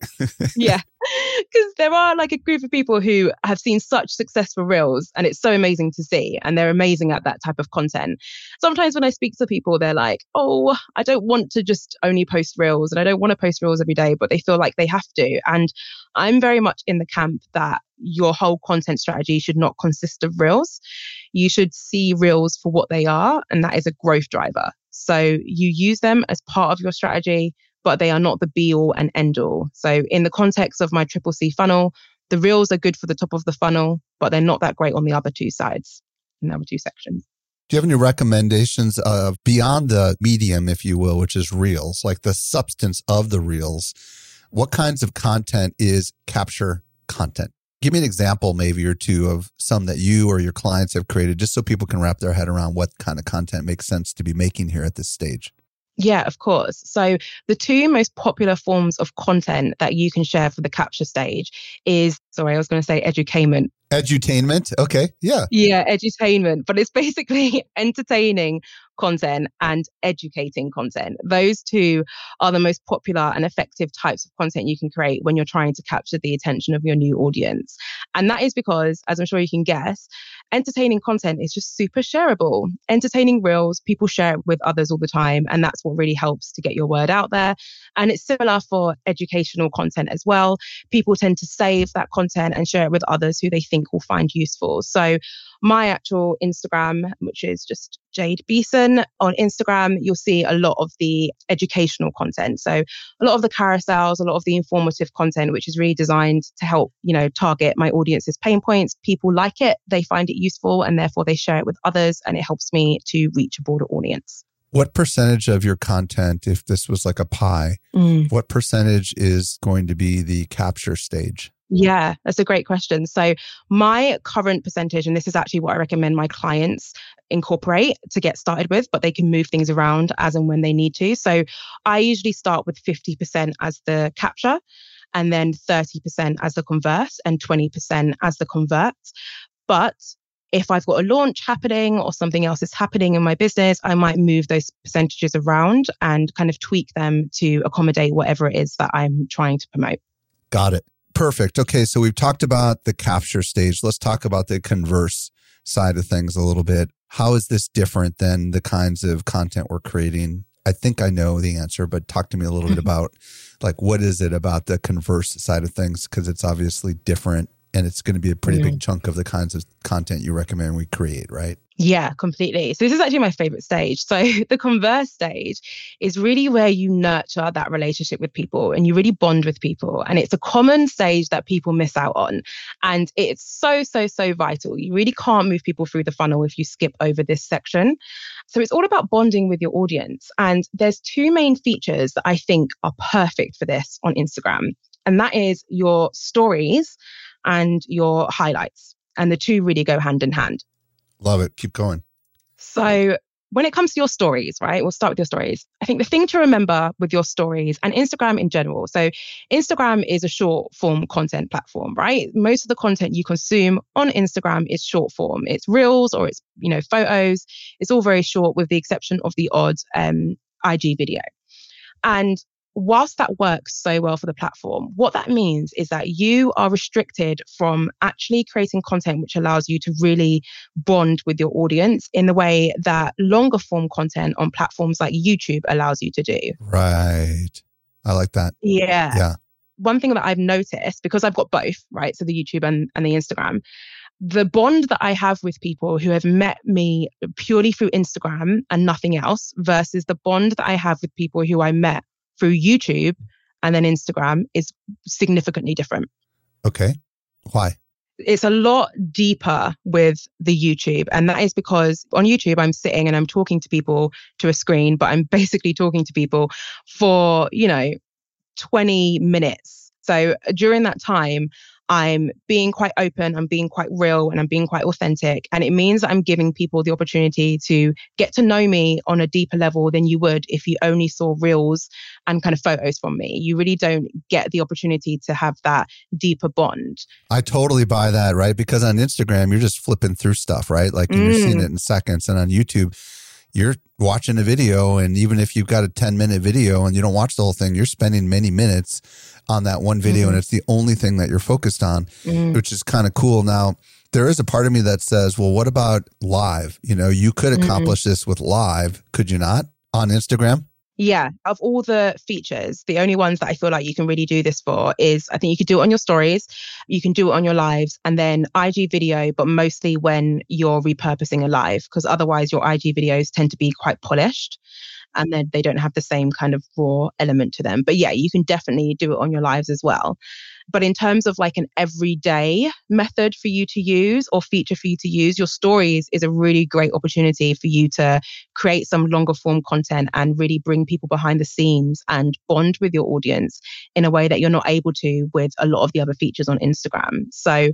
[0.57, 0.81] yeah,
[1.38, 5.26] because there are like a group of people who have seen such successful Reels, and
[5.26, 8.18] it's so amazing to see, and they're amazing at that type of content.
[8.61, 12.24] Sometimes when I speak to people, they're like, "Oh, I don't want to just only
[12.24, 14.76] post Reels, and I don't want to post Reels every day," but they feel like
[14.76, 15.72] they have to, and
[16.14, 20.38] I'm very much in the camp that your whole content strategy should not consist of
[20.38, 20.80] reels.
[21.32, 24.70] You should see reels for what they are, and that is a growth driver.
[24.90, 28.74] So you use them as part of your strategy, but they are not the be
[28.74, 29.68] all and end all.
[29.72, 31.92] So, in the context of my triple C funnel,
[32.30, 34.94] the reels are good for the top of the funnel, but they're not that great
[34.94, 36.02] on the other two sides,
[36.42, 37.26] in the other two sections.
[37.68, 42.02] Do you have any recommendations of beyond the medium, if you will, which is reels,
[42.02, 43.92] like the substance of the reels?
[44.50, 47.50] What kinds of content is capture content?
[47.82, 51.08] Give me an example, maybe or two, of some that you or your clients have
[51.08, 54.14] created, just so people can wrap their head around what kind of content makes sense
[54.14, 55.52] to be making here at this stage.
[55.98, 56.80] Yeah, of course.
[56.84, 61.04] So the two most popular forms of content that you can share for the capture
[61.04, 61.50] stage
[61.84, 63.70] is sorry, I was going to say edutainment.
[63.90, 64.72] Edutainment.
[64.78, 65.08] Okay.
[65.20, 65.46] Yeah.
[65.50, 68.61] Yeah, edutainment, but it's basically entertaining
[68.98, 71.16] content and educating content.
[71.24, 72.04] Those two
[72.40, 75.74] are the most popular and effective types of content you can create when you're trying
[75.74, 77.76] to capture the attention of your new audience.
[78.14, 80.08] And that is because, as I'm sure you can guess,
[80.52, 82.68] entertaining content is just super shareable.
[82.88, 85.44] Entertaining reels, people share it with others all the time.
[85.48, 87.54] And that's what really helps to get your word out there.
[87.96, 90.58] And it's similar for educational content as well.
[90.90, 94.00] People tend to save that content and share it with others who they think will
[94.00, 94.82] find useful.
[94.82, 95.18] So
[95.62, 100.90] my actual Instagram, which is just Jade Beason on Instagram, you'll see a lot of
[100.99, 102.61] the educational content.
[102.61, 102.83] So
[103.21, 106.44] a lot of the carousels, a lot of the informative content, which is really designed
[106.59, 108.97] to help, you know, target my audience's pain points.
[109.05, 112.37] People like it, they find it useful, and therefore they share it with others, and
[112.37, 114.44] it helps me to reach a broader audience.
[114.71, 118.31] What percentage of your content, if this was like a pie, mm.
[118.31, 121.53] what percentage is going to be the capture stage?
[121.70, 123.07] Yeah, that's a great question.
[123.07, 123.35] So,
[123.68, 126.94] my current percentage, and this is actually what I recommend my clients
[127.31, 130.72] incorporate to get started with, but they can move things around as and when they
[130.72, 131.14] need to.
[131.14, 131.44] So,
[131.85, 134.59] I usually start with 50% as the capture,
[135.12, 138.94] and then 30% as the converse, and 20% as the convert.
[139.66, 139.96] But
[140.52, 143.94] if I've got a launch happening or something else is happening in my business, I
[143.94, 148.76] might move those percentages around and kind of tweak them to accommodate whatever it is
[148.76, 149.98] that I'm trying to promote.
[150.48, 150.85] Got it.
[151.18, 151.59] Perfect.
[151.59, 153.83] Okay, so we've talked about the capture stage.
[153.83, 155.33] Let's talk about the converse
[155.64, 156.90] side of things a little bit.
[157.09, 160.44] How is this different than the kinds of content we're creating?
[160.64, 162.87] I think I know the answer, but talk to me a little bit mm-hmm.
[162.87, 163.16] about
[163.61, 167.87] like what is it about the converse side of things because it's obviously different and
[167.87, 168.70] it's going to be a pretty mm-hmm.
[168.70, 171.59] big chunk of the kinds of content you recommend we create, right?
[171.81, 172.74] Yeah, completely.
[172.74, 174.04] So this is actually my favorite stage.
[174.04, 175.61] So the converse stage
[176.00, 180.02] is really where you nurture that relationship with people and you really bond with people.
[180.02, 182.42] And it's a common stage that people miss out on.
[182.83, 184.76] And it's so, so, so vital.
[184.76, 187.96] You really can't move people through the funnel if you skip over this section.
[188.48, 190.31] So it's all about bonding with your audience.
[190.37, 194.70] And there's two main features that I think are perfect for this on Instagram.
[195.07, 196.98] And that is your stories
[197.44, 198.94] and your highlights.
[199.16, 200.64] And the two really go hand in hand.
[201.20, 201.57] Love it.
[201.57, 202.03] Keep going.
[202.57, 203.16] So,
[203.51, 204.83] when it comes to your stories, right?
[204.83, 205.66] We'll start with your stories.
[205.81, 208.87] I think the thing to remember with your stories and Instagram in general.
[208.87, 209.11] So,
[209.53, 212.29] Instagram is a short form content platform, right?
[212.35, 215.44] Most of the content you consume on Instagram is short form.
[215.46, 217.46] It's reels or it's, you know, photos.
[217.81, 221.22] It's all very short with the exception of the odd um, IG video.
[222.05, 222.38] And
[222.78, 226.70] whilst that works so well for the platform, what that means is that you are
[226.70, 230.42] restricted from actually creating content which allows you to really
[230.76, 235.62] bond with your audience in the way that longer form content on platforms like YouTube
[235.68, 236.38] allows you to do.
[236.60, 237.62] Right.
[238.04, 238.54] I like that.
[238.62, 239.12] Yeah.
[239.16, 239.34] Yeah.
[239.78, 242.16] One thing that I've noticed because I've got both, right?
[242.16, 243.60] So the YouTube and, and the Instagram,
[244.20, 248.86] the bond that I have with people who have met me purely through Instagram and
[248.86, 252.02] nothing else versus the bond that I have with people who I met
[252.38, 253.16] through YouTube
[253.62, 254.72] and then Instagram is
[255.07, 256.11] significantly different.
[256.66, 256.94] Okay.
[257.53, 257.77] Why?
[258.18, 261.07] It's a lot deeper with the YouTube.
[261.12, 264.53] And that is because on YouTube, I'm sitting and I'm talking to people to a
[264.53, 266.51] screen, but I'm basically talking to people
[266.87, 267.92] for, you know,
[268.59, 269.92] 20 minutes.
[270.03, 271.51] So during that time,
[271.88, 275.48] I'm being quite open, I'm being quite real, and I'm being quite authentic.
[275.53, 279.20] And it means that I'm giving people the opportunity to get to know me on
[279.20, 281.88] a deeper level than you would if you only saw reels
[282.27, 283.38] and kind of photos from me.
[283.40, 286.98] You really don't get the opportunity to have that deeper bond.
[287.31, 288.57] I totally buy that, right?
[288.57, 290.92] Because on Instagram, you're just flipping through stuff, right?
[290.92, 291.24] Like mm.
[291.24, 291.64] you're seeing mm.
[291.64, 292.29] it in seconds.
[292.29, 292.94] And on YouTube,
[293.52, 297.02] you're watching a video and even if you've got a 10 minute video and you
[297.02, 299.00] don't watch the whole thing you're spending many minutes
[299.48, 300.30] on that one video mm-hmm.
[300.30, 302.52] and it's the only thing that you're focused on, mm-hmm.
[302.52, 303.42] which is kind of cool.
[303.42, 303.76] Now,
[304.12, 306.78] there is a part of me that says, well, what about live?
[306.82, 307.62] You know, you could mm-hmm.
[307.62, 308.11] accomplish mm-hmm.
[308.11, 310.64] this with live, could you not on Instagram?
[311.00, 314.26] Yeah, of all the features, the only ones that I feel like you can really
[314.26, 316.48] do this for is I think you could do it on your stories,
[316.88, 320.80] you can do it on your lives, and then IG video, but mostly when you're
[320.80, 324.58] repurposing a live, because otherwise your IG videos tend to be quite polished
[325.18, 327.83] and then they don't have the same kind of raw element to them.
[327.85, 330.16] But yeah, you can definitely do it on your lives as well.
[330.70, 334.87] But in terms of like an everyday method for you to use or feature for
[334.87, 338.20] you to use, your stories is a really great opportunity for you to
[338.54, 342.92] create some longer form content and really bring people behind the scenes and bond with
[342.92, 343.61] your audience
[343.94, 346.48] in a way that you're not able to with a lot of the other features
[346.48, 347.24] on Instagram.
[347.31, 347.70] So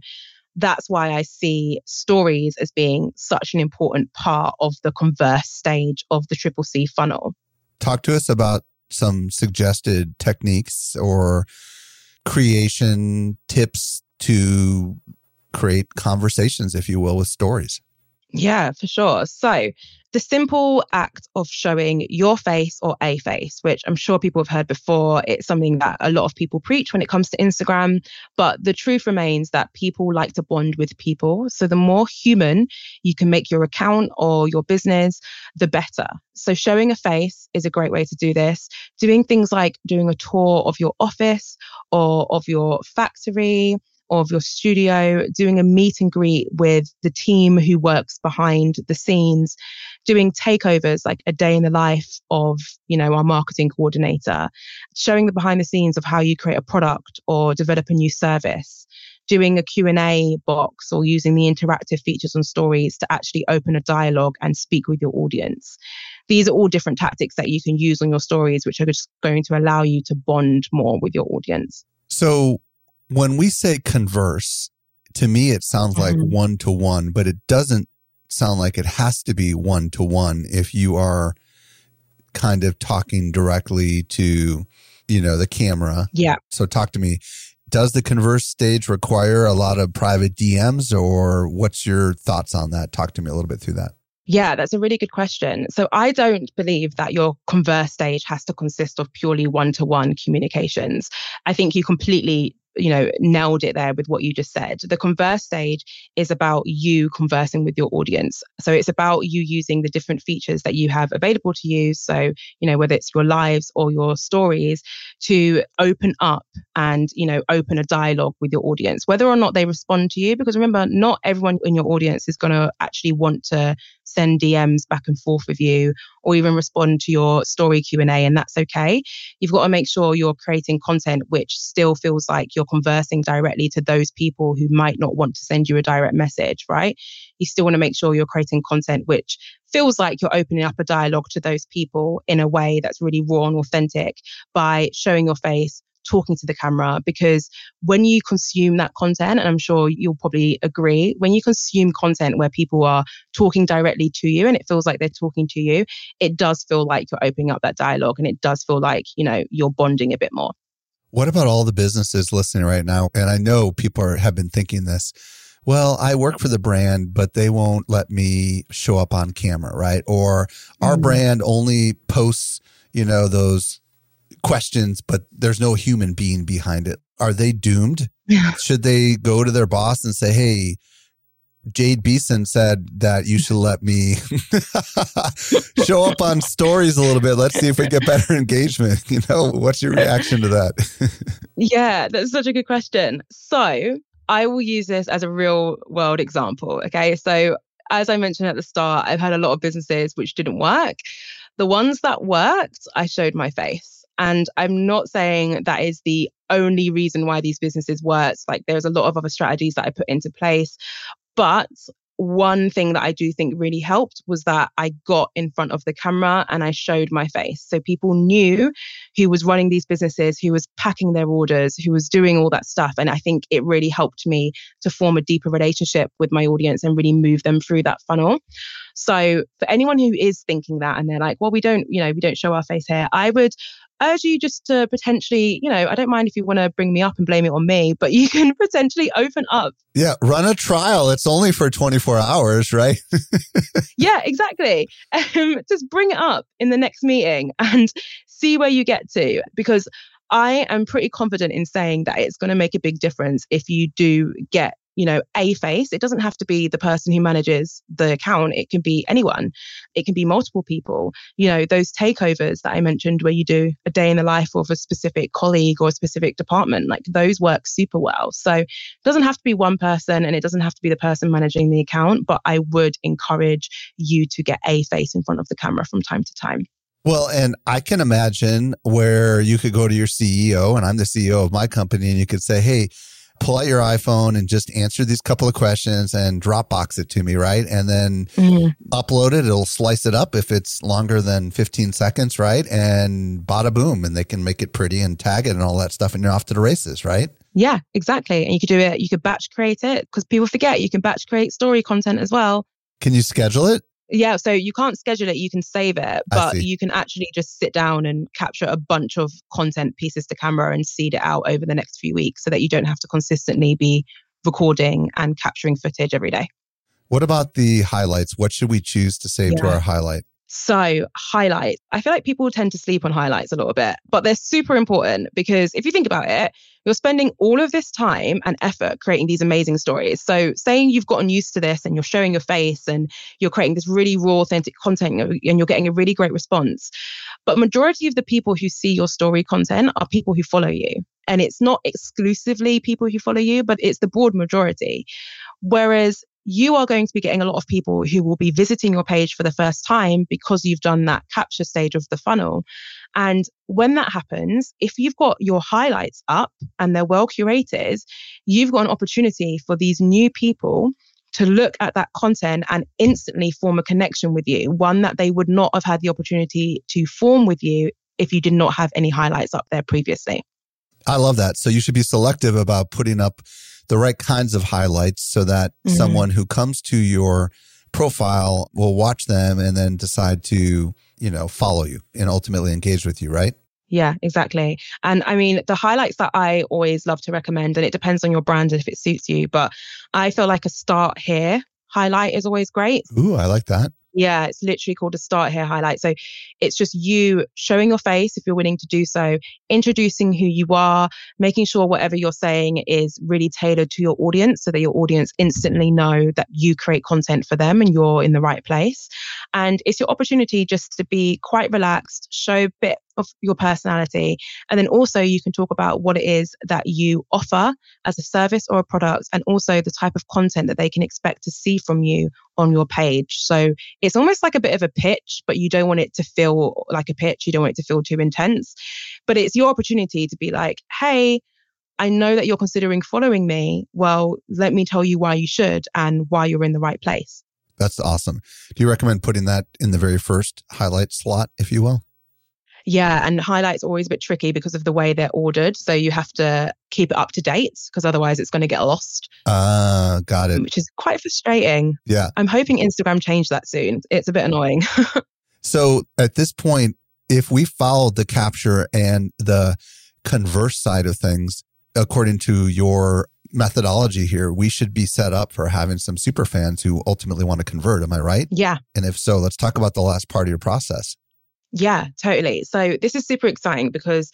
[0.56, 6.04] that's why I see stories as being such an important part of the converse stage
[6.10, 7.34] of the triple C funnel.
[7.80, 11.44] Talk to us about some suggested techniques or
[12.24, 14.96] creation tips to
[15.52, 17.80] create conversations, if you will, with stories.
[18.36, 19.26] Yeah, for sure.
[19.26, 19.70] So,
[20.12, 24.48] the simple act of showing your face or a face, which I'm sure people have
[24.48, 28.04] heard before, it's something that a lot of people preach when it comes to Instagram.
[28.36, 31.46] But the truth remains that people like to bond with people.
[31.48, 32.66] So, the more human
[33.04, 35.20] you can make your account or your business,
[35.54, 36.08] the better.
[36.34, 38.68] So, showing a face is a great way to do this.
[38.98, 41.56] Doing things like doing a tour of your office
[41.92, 43.76] or of your factory
[44.10, 48.94] of your studio, doing a meet and greet with the team who works behind the
[48.94, 49.56] scenes,
[50.04, 54.48] doing takeovers like a day in the life of, you know, our marketing coordinator,
[54.94, 58.10] showing the behind the scenes of how you create a product or develop a new
[58.10, 58.86] service
[59.26, 63.80] doing a q&a box or using the interactive features on stories to actually open a
[63.80, 65.76] dialogue and speak with your audience.
[66.28, 69.08] These are all different tactics that you can use on your stories which are just
[69.22, 71.84] going to allow you to bond more with your audience.
[72.08, 72.60] So
[73.08, 74.70] when we say converse,
[75.14, 77.88] to me, it sounds like one to one, but it doesn't
[78.28, 81.34] sound like it has to be one to one if you are
[82.32, 84.64] kind of talking directly to,
[85.06, 86.08] you know, the camera.
[86.12, 86.36] Yeah.
[86.50, 87.18] So talk to me.
[87.68, 92.70] Does the converse stage require a lot of private DMs or what's your thoughts on
[92.70, 92.92] that?
[92.92, 93.92] Talk to me a little bit through that.
[94.26, 95.66] Yeah, that's a really good question.
[95.70, 99.84] So I don't believe that your converse stage has to consist of purely one to
[99.84, 101.10] one communications.
[101.46, 104.80] I think you completely you know, nailed it there with what you just said.
[104.82, 105.84] The converse stage
[106.16, 108.42] is about you conversing with your audience.
[108.60, 111.94] So it's about you using the different features that you have available to you.
[111.94, 114.82] So, you know, whether it's your lives or your stories
[115.22, 116.46] to open up
[116.76, 120.20] and, you know, open a dialogue with your audience, whether or not they respond to
[120.20, 120.36] you.
[120.36, 123.76] Because remember, not everyone in your audience is going to actually want to
[124.14, 125.92] send DMs back and forth with you
[126.22, 129.02] or even respond to your story Q&A and that's okay.
[129.40, 133.68] You've got to make sure you're creating content which still feels like you're conversing directly
[133.70, 136.96] to those people who might not want to send you a direct message, right?
[137.38, 139.38] You still want to make sure you're creating content which
[139.72, 143.24] feels like you're opening up a dialogue to those people in a way that's really
[143.28, 144.16] raw and authentic
[144.54, 147.50] by showing your face, talking to the camera because
[147.82, 152.38] when you consume that content, and I'm sure you'll probably agree, when you consume content
[152.38, 155.84] where people are talking directly to you and it feels like they're talking to you,
[156.20, 159.24] it does feel like you're opening up that dialogue and it does feel like, you
[159.24, 160.52] know, you're bonding a bit more.
[161.10, 163.08] What about all the businesses listening right now?
[163.14, 165.12] And I know people are, have been thinking this.
[165.66, 169.74] Well, I work for the brand, but they won't let me show up on camera,
[169.74, 170.02] right?
[170.06, 170.48] Or
[170.80, 171.02] our mm-hmm.
[171.02, 172.60] brand only posts,
[172.92, 173.80] you know, those
[174.42, 177.00] questions, but there's no human being behind it.
[177.18, 178.08] Are they doomed?
[178.58, 180.76] Should they go to their boss and say, Hey,
[181.72, 184.14] Jade Beason said that you should let me
[185.84, 187.36] show up on stories a little bit.
[187.36, 189.02] Let's see if we get better engagement.
[189.10, 191.38] You know, what's your reaction to that?
[191.56, 193.22] yeah, that's such a good question.
[193.30, 193.98] So
[194.28, 196.82] I will use this as a real world example.
[196.86, 197.14] Okay.
[197.16, 197.56] So
[197.90, 200.96] as I mentioned at the start, I've had a lot of businesses which didn't work.
[201.58, 203.93] The ones that worked, I showed my face.
[204.18, 208.36] And I'm not saying that is the only reason why these businesses work.
[208.48, 210.76] Like there's a lot of other strategies that I put into place.
[211.36, 211.68] But
[212.16, 215.84] one thing that I do think really helped was that I got in front of
[215.84, 217.64] the camera and I showed my face.
[217.66, 218.72] So people knew
[219.16, 222.66] who was running these businesses, who was packing their orders, who was doing all that
[222.66, 222.94] stuff.
[222.98, 224.52] And I think it really helped me
[224.82, 228.38] to form a deeper relationship with my audience and really move them through that funnel.
[228.94, 232.12] So for anyone who is thinking that and they're like, well, we don't, you know,
[232.12, 233.52] we don't show our face here, I would
[234.02, 236.92] urge you just to potentially, you know, I don't mind if you want to bring
[236.92, 239.74] me up and blame it on me, but you can potentially open up.
[239.94, 241.10] Yeah, run a trial.
[241.10, 242.98] It's only for 24 hours, right?
[243.98, 244.88] yeah, exactly.
[245.12, 247.92] Um, just bring it up in the next meeting and
[248.26, 249.88] see where you get to because
[250.30, 253.68] I am pretty confident in saying that it's going to make a big difference if
[253.68, 255.92] you do get you know, a face.
[255.92, 258.54] It doesn't have to be the person who manages the account.
[258.54, 259.52] It can be anyone.
[259.94, 261.12] It can be multiple people.
[261.36, 264.50] You know, those takeovers that I mentioned where you do a day in the life
[264.54, 268.32] of a specific colleague or a specific department, like those work super well.
[268.32, 268.68] So it
[269.04, 271.70] doesn't have to be one person and it doesn't have to be the person managing
[271.70, 275.56] the account, but I would encourage you to get a face in front of the
[275.56, 276.64] camera from time to time.
[277.04, 281.04] Well, and I can imagine where you could go to your CEO, and I'm the
[281.04, 282.88] CEO of my company, and you could say, Hey,
[283.40, 287.22] pull out your iPhone and just answer these couple of questions and Dropbox it to
[287.22, 287.66] me, right?
[287.66, 288.68] And then mm-hmm.
[288.90, 289.44] upload it.
[289.44, 292.66] It'll slice it up if it's longer than 15 seconds, right?
[292.70, 295.92] And bada boom, and they can make it pretty and tag it and all that
[295.92, 297.28] stuff, and you're off to the races, right?
[297.54, 298.44] Yeah, exactly.
[298.44, 301.00] And you could do it, you could batch create it because people forget you can
[301.00, 302.66] batch create story content as well.
[303.00, 303.82] Can you schedule it?
[304.10, 307.58] Yeah, so you can't schedule it, you can save it, but you can actually just
[307.58, 311.44] sit down and capture a bunch of content pieces to camera and seed it out
[311.46, 314.04] over the next few weeks so that you don't have to consistently be
[314.44, 316.48] recording and capturing footage every day.
[317.08, 318.36] What about the highlights?
[318.36, 319.62] What should we choose to save yeah.
[319.62, 320.24] to our highlight?
[320.56, 321.82] So, highlights.
[321.90, 324.76] I feel like people tend to sleep on highlights a little bit, but they're super
[324.76, 326.52] important because if you think about it,
[326.84, 330.22] you're spending all of this time and effort creating these amazing stories.
[330.22, 333.74] So, saying you've gotten used to this and you're showing your face and you're creating
[333.74, 336.88] this really raw, authentic content and you're getting a really great response.
[337.46, 341.02] But majority of the people who see your story content are people who follow you.
[341.26, 345.04] And it's not exclusively people who follow you, but it's the broad majority.
[345.62, 348.92] Whereas you are going to be getting a lot of people who will be visiting
[348.92, 352.64] your page for the first time because you've done that capture stage of the funnel.
[353.16, 358.00] And when that happens, if you've got your highlights up and they're well curated,
[358.46, 360.90] you've got an opportunity for these new people
[361.34, 365.30] to look at that content and instantly form a connection with you, one that they
[365.30, 368.92] would not have had the opportunity to form with you if you did not have
[368.94, 370.42] any highlights up there previously.
[371.06, 371.56] I love that.
[371.56, 373.42] So you should be selective about putting up
[373.88, 375.96] the right kinds of highlights so that mm-hmm.
[375.96, 377.50] someone who comes to your
[377.92, 383.06] profile will watch them and then decide to, you know, follow you and ultimately engage
[383.06, 383.54] with you, right?
[383.88, 384.78] Yeah, exactly.
[385.02, 388.32] And I mean, the highlights that I always love to recommend, and it depends on
[388.32, 389.72] your brand if it suits you, but
[390.12, 393.04] I feel like a start here highlight is always great.
[393.16, 393.92] Ooh, I like that.
[394.16, 396.00] Yeah, it's literally called a start here highlight.
[396.00, 396.14] So
[396.60, 399.38] it's just you showing your face if you're willing to do so,
[399.68, 401.08] introducing who you are,
[401.40, 405.32] making sure whatever you're saying is really tailored to your audience so that your audience
[405.38, 409.08] instantly know that you create content for them and you're in the right place.
[409.52, 414.36] And it's your opportunity just to be quite relaxed, show a bit of your personality.
[414.70, 418.22] And then also you can talk about what it is that you offer as a
[418.22, 421.50] service or a product, and also the type of content that they can expect to
[421.50, 423.36] see from you on your page.
[423.38, 426.22] So it's almost like a bit of a pitch, but you don't want it to
[426.22, 427.46] feel like a pitch.
[427.46, 428.74] You don't want it to feel too intense.
[429.26, 431.40] But it's your opportunity to be like, hey,
[431.98, 433.86] I know that you're considering following me.
[433.92, 437.42] Well, let me tell you why you should and why you're in the right place.
[437.78, 438.40] That's awesome.
[438.74, 442.02] Do you recommend putting that in the very first highlight slot, if you will?
[442.86, 445.76] Yeah, and highlights always a bit tricky because of the way they're ordered.
[445.76, 448.80] So you have to keep it up to date because otherwise it's going to get
[448.80, 449.28] lost.
[449.46, 450.60] Ah, uh, got it.
[450.60, 451.96] Which is quite frustrating.
[452.04, 452.28] Yeah.
[452.36, 454.02] I'm hoping Instagram changed that soon.
[454.10, 454.82] It's a bit annoying.
[455.62, 456.96] so at this point,
[457.30, 459.76] if we followed the capture and the
[460.24, 461.64] converse side of things,
[461.94, 466.82] according to your methodology here, we should be set up for having some super fans
[466.82, 468.02] who ultimately want to convert.
[468.02, 468.48] Am I right?
[468.50, 468.78] Yeah.
[468.94, 471.16] And if so, let's talk about the last part of your process.
[471.76, 472.62] Yeah, totally.
[472.62, 474.30] So this is super exciting because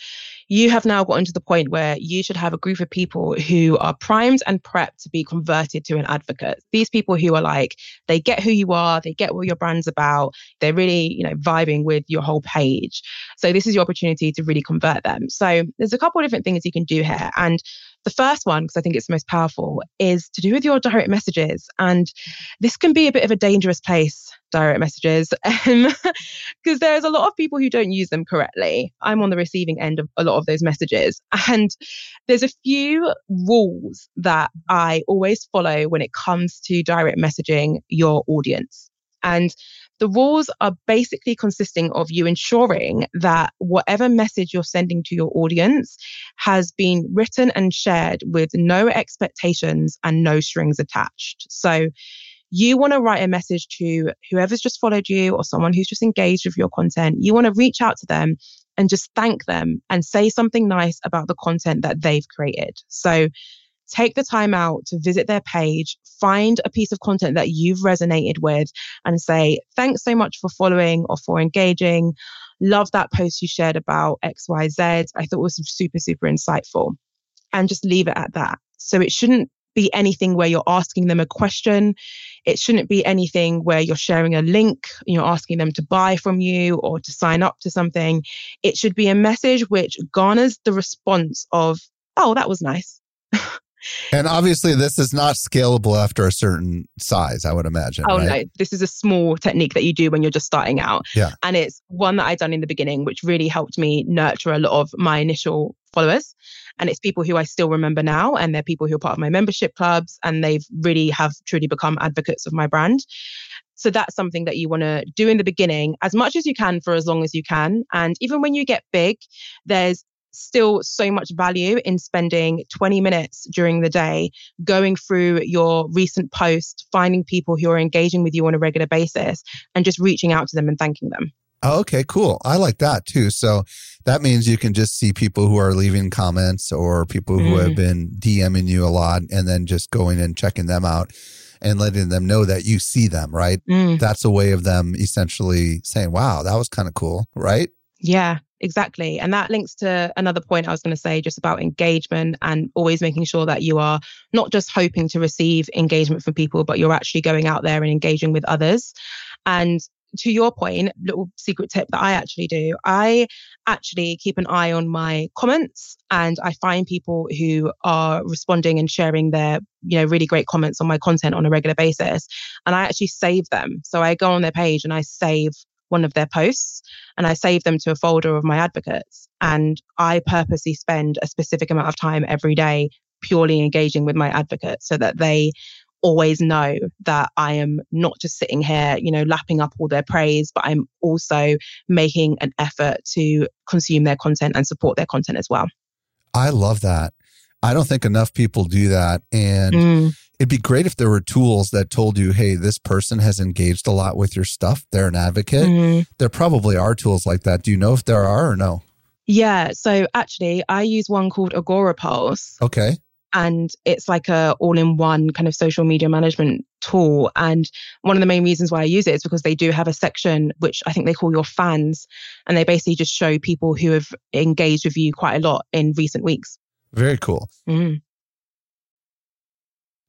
[0.49, 3.33] you have now gotten to the point where you should have a group of people
[3.35, 6.63] who are primed and prepped to be converted to an advocate.
[6.71, 7.77] These people who are like,
[8.09, 11.35] they get who you are, they get what your brand's about, they're really, you know,
[11.37, 13.01] vibing with your whole page.
[13.39, 15.31] So this is your opportunity to really convert them.
[15.31, 17.31] So there's a couple of different things you can do here.
[17.37, 17.59] And
[18.05, 20.81] the first one, because I think it's the most powerful, is to do with your
[20.81, 21.69] direct messages.
[21.79, 22.11] And
[22.61, 25.95] this can be a bit of a dangerous place, direct messages, because
[26.73, 28.93] um, there's a lot of people who don't use them correctly.
[29.03, 31.21] I'm on the receiving end of a lot of those messages.
[31.49, 31.71] And
[32.29, 38.23] there's a few rules that I always follow when it comes to direct messaging your
[38.29, 38.89] audience.
[39.23, 39.55] And
[40.01, 45.31] the rules are basically consisting of you ensuring that whatever message you're sending to your
[45.35, 45.97] audience
[46.37, 51.47] has been written and shared with no expectations and no strings attached.
[51.51, 51.89] So
[52.51, 56.03] you want to write a message to whoever's just followed you or someone who's just
[56.03, 57.19] engaged with your content.
[57.21, 58.37] You want to reach out to them
[58.77, 62.79] and just thank them and say something nice about the content that they've created.
[62.89, 63.29] So
[63.91, 67.81] take the time out to visit their page, find a piece of content that you've
[67.81, 68.71] resonated with,
[69.05, 72.15] and say, Thanks so much for following or for engaging.
[72.61, 75.09] Love that post you shared about XYZ.
[75.17, 76.95] I thought it was super, super insightful.
[77.53, 78.59] And just leave it at that.
[78.77, 81.95] So it shouldn't be anything where you're asking them a question.
[82.45, 86.41] It shouldn't be anything where you're sharing a link, you're asking them to buy from
[86.41, 88.23] you or to sign up to something.
[88.63, 91.79] It should be a message which garners the response of,
[92.17, 93.00] oh, that was nice.
[94.13, 98.05] And obviously, this is not scalable after a certain size, I would imagine.
[98.09, 98.47] Oh, right?
[98.47, 98.51] no.
[98.59, 101.07] This is a small technique that you do when you're just starting out.
[101.15, 101.33] Yeah.
[101.43, 104.59] And it's one that I done in the beginning, which really helped me nurture a
[104.59, 106.35] lot of my initial followers.
[106.79, 108.35] And it's people who I still remember now.
[108.35, 110.19] And they're people who are part of my membership clubs.
[110.23, 113.01] And they've really have truly become advocates of my brand.
[113.75, 116.53] So that's something that you want to do in the beginning as much as you
[116.53, 117.85] can for as long as you can.
[117.95, 119.17] And even when you get big,
[119.65, 124.31] there's still so much value in spending 20 minutes during the day
[124.65, 128.87] going through your recent post, finding people who are engaging with you on a regular
[128.87, 129.43] basis,
[129.75, 131.33] and just reaching out to them and thanking them.
[131.63, 132.41] Oh, okay, cool.
[132.43, 133.29] I like that too.
[133.29, 133.65] So
[134.07, 137.73] that means you can just see people who are leaving comments or people who have
[137.73, 137.77] Mm.
[137.77, 141.13] been DMing you a lot and then just going and checking them out
[141.61, 143.61] and letting them know that you see them, right?
[143.69, 143.99] Mm.
[143.99, 147.69] That's a way of them essentially saying, wow, that was kind of cool, right?
[148.01, 149.19] Yeah, exactly.
[149.19, 152.71] And that links to another point I was going to say just about engagement and
[152.75, 154.01] always making sure that you are
[154.33, 157.91] not just hoping to receive engagement from people, but you're actually going out there and
[157.91, 158.93] engaging with others.
[159.47, 159.81] And
[160.19, 163.27] to your point, little secret tip that I actually do, I
[163.67, 168.91] actually keep an eye on my comments and I find people who are responding and
[168.91, 172.27] sharing their, you know, really great comments on my content on a regular basis.
[172.67, 173.83] And I actually save them.
[173.85, 175.53] So I go on their page and I save
[175.91, 176.83] one of their posts
[177.17, 179.29] and I save them to a folder of my advocates.
[179.41, 182.91] And I purposely spend a specific amount of time every day
[183.23, 185.53] purely engaging with my advocates so that they
[186.03, 190.03] always know that I am not just sitting here, you know, lapping up all their
[190.03, 191.57] praise, but I'm also
[191.89, 195.67] making an effort to consume their content and support their content as well.
[196.33, 197.13] I love that.
[197.63, 199.23] I don't think enough people do that.
[199.33, 203.19] And Mm, it'd be great if there were tools that told you, hey, this person
[203.21, 204.87] has engaged a lot with your stuff.
[204.91, 205.69] They're an advocate.
[205.69, 206.07] mhm.
[206.19, 207.63] There probably are tools like that.
[207.63, 208.83] Do you know if there are or no?
[209.27, 209.73] Yeah.
[209.75, 212.57] So actually, I use one called Agorapulse.
[212.63, 212.97] Okay.
[213.33, 217.71] and it's like a all-in-one kind of social media management tool and
[218.03, 219.93] one of the main reasons why i use it is because they do have a
[219.93, 222.09] section which i think they call your fans
[222.49, 225.93] and they basically just show people who have engaged with you quite a lot in
[225.97, 226.59] recent weeks
[226.93, 227.49] Very cool.
[227.69, 228.03] Mhm.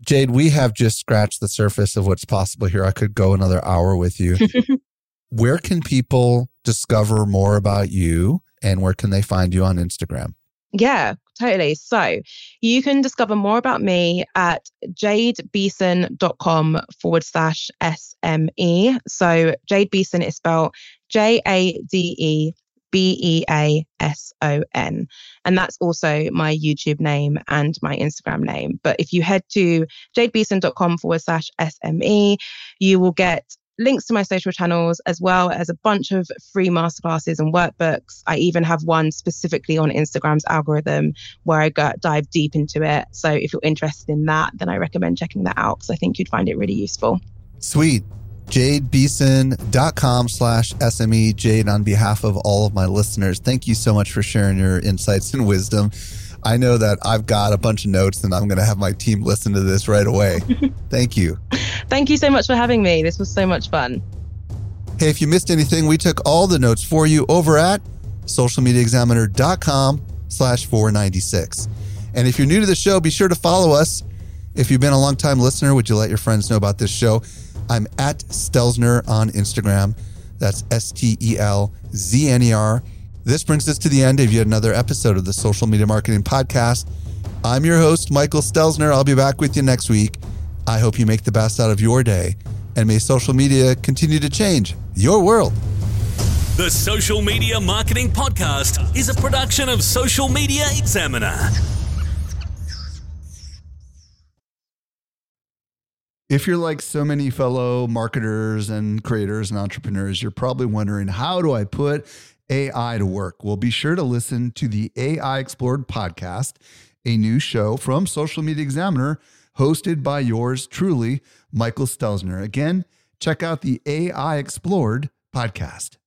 [0.06, 2.84] Jade, we have just scratched the surface of what's possible here.
[2.84, 4.38] I could go another hour with you.
[5.30, 10.34] where can people discover more about you and where can they find you on Instagram?
[10.74, 11.76] Yeah, totally.
[11.76, 12.22] So
[12.62, 18.99] you can discover more about me at jadebeason.com forward slash SME.
[19.08, 20.74] So Jade Beason is spelled
[21.10, 22.54] J A D E
[22.92, 25.08] B E A S O N.
[25.46, 28.80] And that's also my YouTube name and my Instagram name.
[28.84, 29.86] But if you head to
[30.16, 32.38] jadebeason.com forward slash SME,
[32.80, 36.70] you will get links to my social channels as well as a bunch of free
[36.70, 38.22] masterclasses and workbooks.
[38.28, 41.14] I even have one specifically on Instagram's algorithm
[41.44, 43.08] where I go dive deep into it.
[43.12, 46.20] So if you're interested in that, then I recommend checking that out because I think
[46.20, 47.20] you'd find it really useful.
[47.60, 48.04] Sweet.
[48.52, 51.36] jadebeason.com slash SME.
[51.36, 54.80] Jade, on behalf of all of my listeners, thank you so much for sharing your
[54.80, 55.89] insights and wisdom.
[56.43, 58.91] I know that I've got a bunch of notes and I'm going to have my
[58.91, 60.39] team listen to this right away.
[60.89, 61.39] thank you.
[61.88, 63.04] Thank you so much for having me.
[63.04, 64.02] This was so much fun.
[64.99, 67.82] Hey, if you missed anything, we took all the notes for you over at
[68.26, 71.70] socialmediaexaminer.com slash 496.
[72.14, 74.04] And if you're new to the show, be sure to follow us.
[74.56, 76.91] If you've been a long time listener, would you let your friends know about this
[76.91, 77.22] show?
[77.72, 79.97] I'm at Stelzner on Instagram.
[80.39, 82.84] That's S T E L Z N E R.
[83.24, 86.22] This brings us to the end of yet another episode of the Social Media Marketing
[86.22, 86.89] Podcast.
[87.45, 88.91] I'm your host, Michael Stelzner.
[88.91, 90.17] I'll be back with you next week.
[90.67, 92.36] I hope you make the best out of your day,
[92.76, 95.53] and may social media continue to change your world.
[96.57, 101.38] The Social Media Marketing Podcast is a production of Social Media Examiner.
[106.32, 111.42] If you're like so many fellow marketers and creators and entrepreneurs, you're probably wondering, how
[111.42, 112.08] do I put
[112.50, 113.44] AI to work?
[113.44, 116.54] Well, be sure to listen to the AI Explored podcast,
[117.06, 119.20] a new show from Social Media Examiner,
[119.58, 121.20] hosted by yours truly,
[121.52, 122.42] Michael Stelzner.
[122.42, 122.86] Again,
[123.20, 125.98] check out the AI Explored podcast.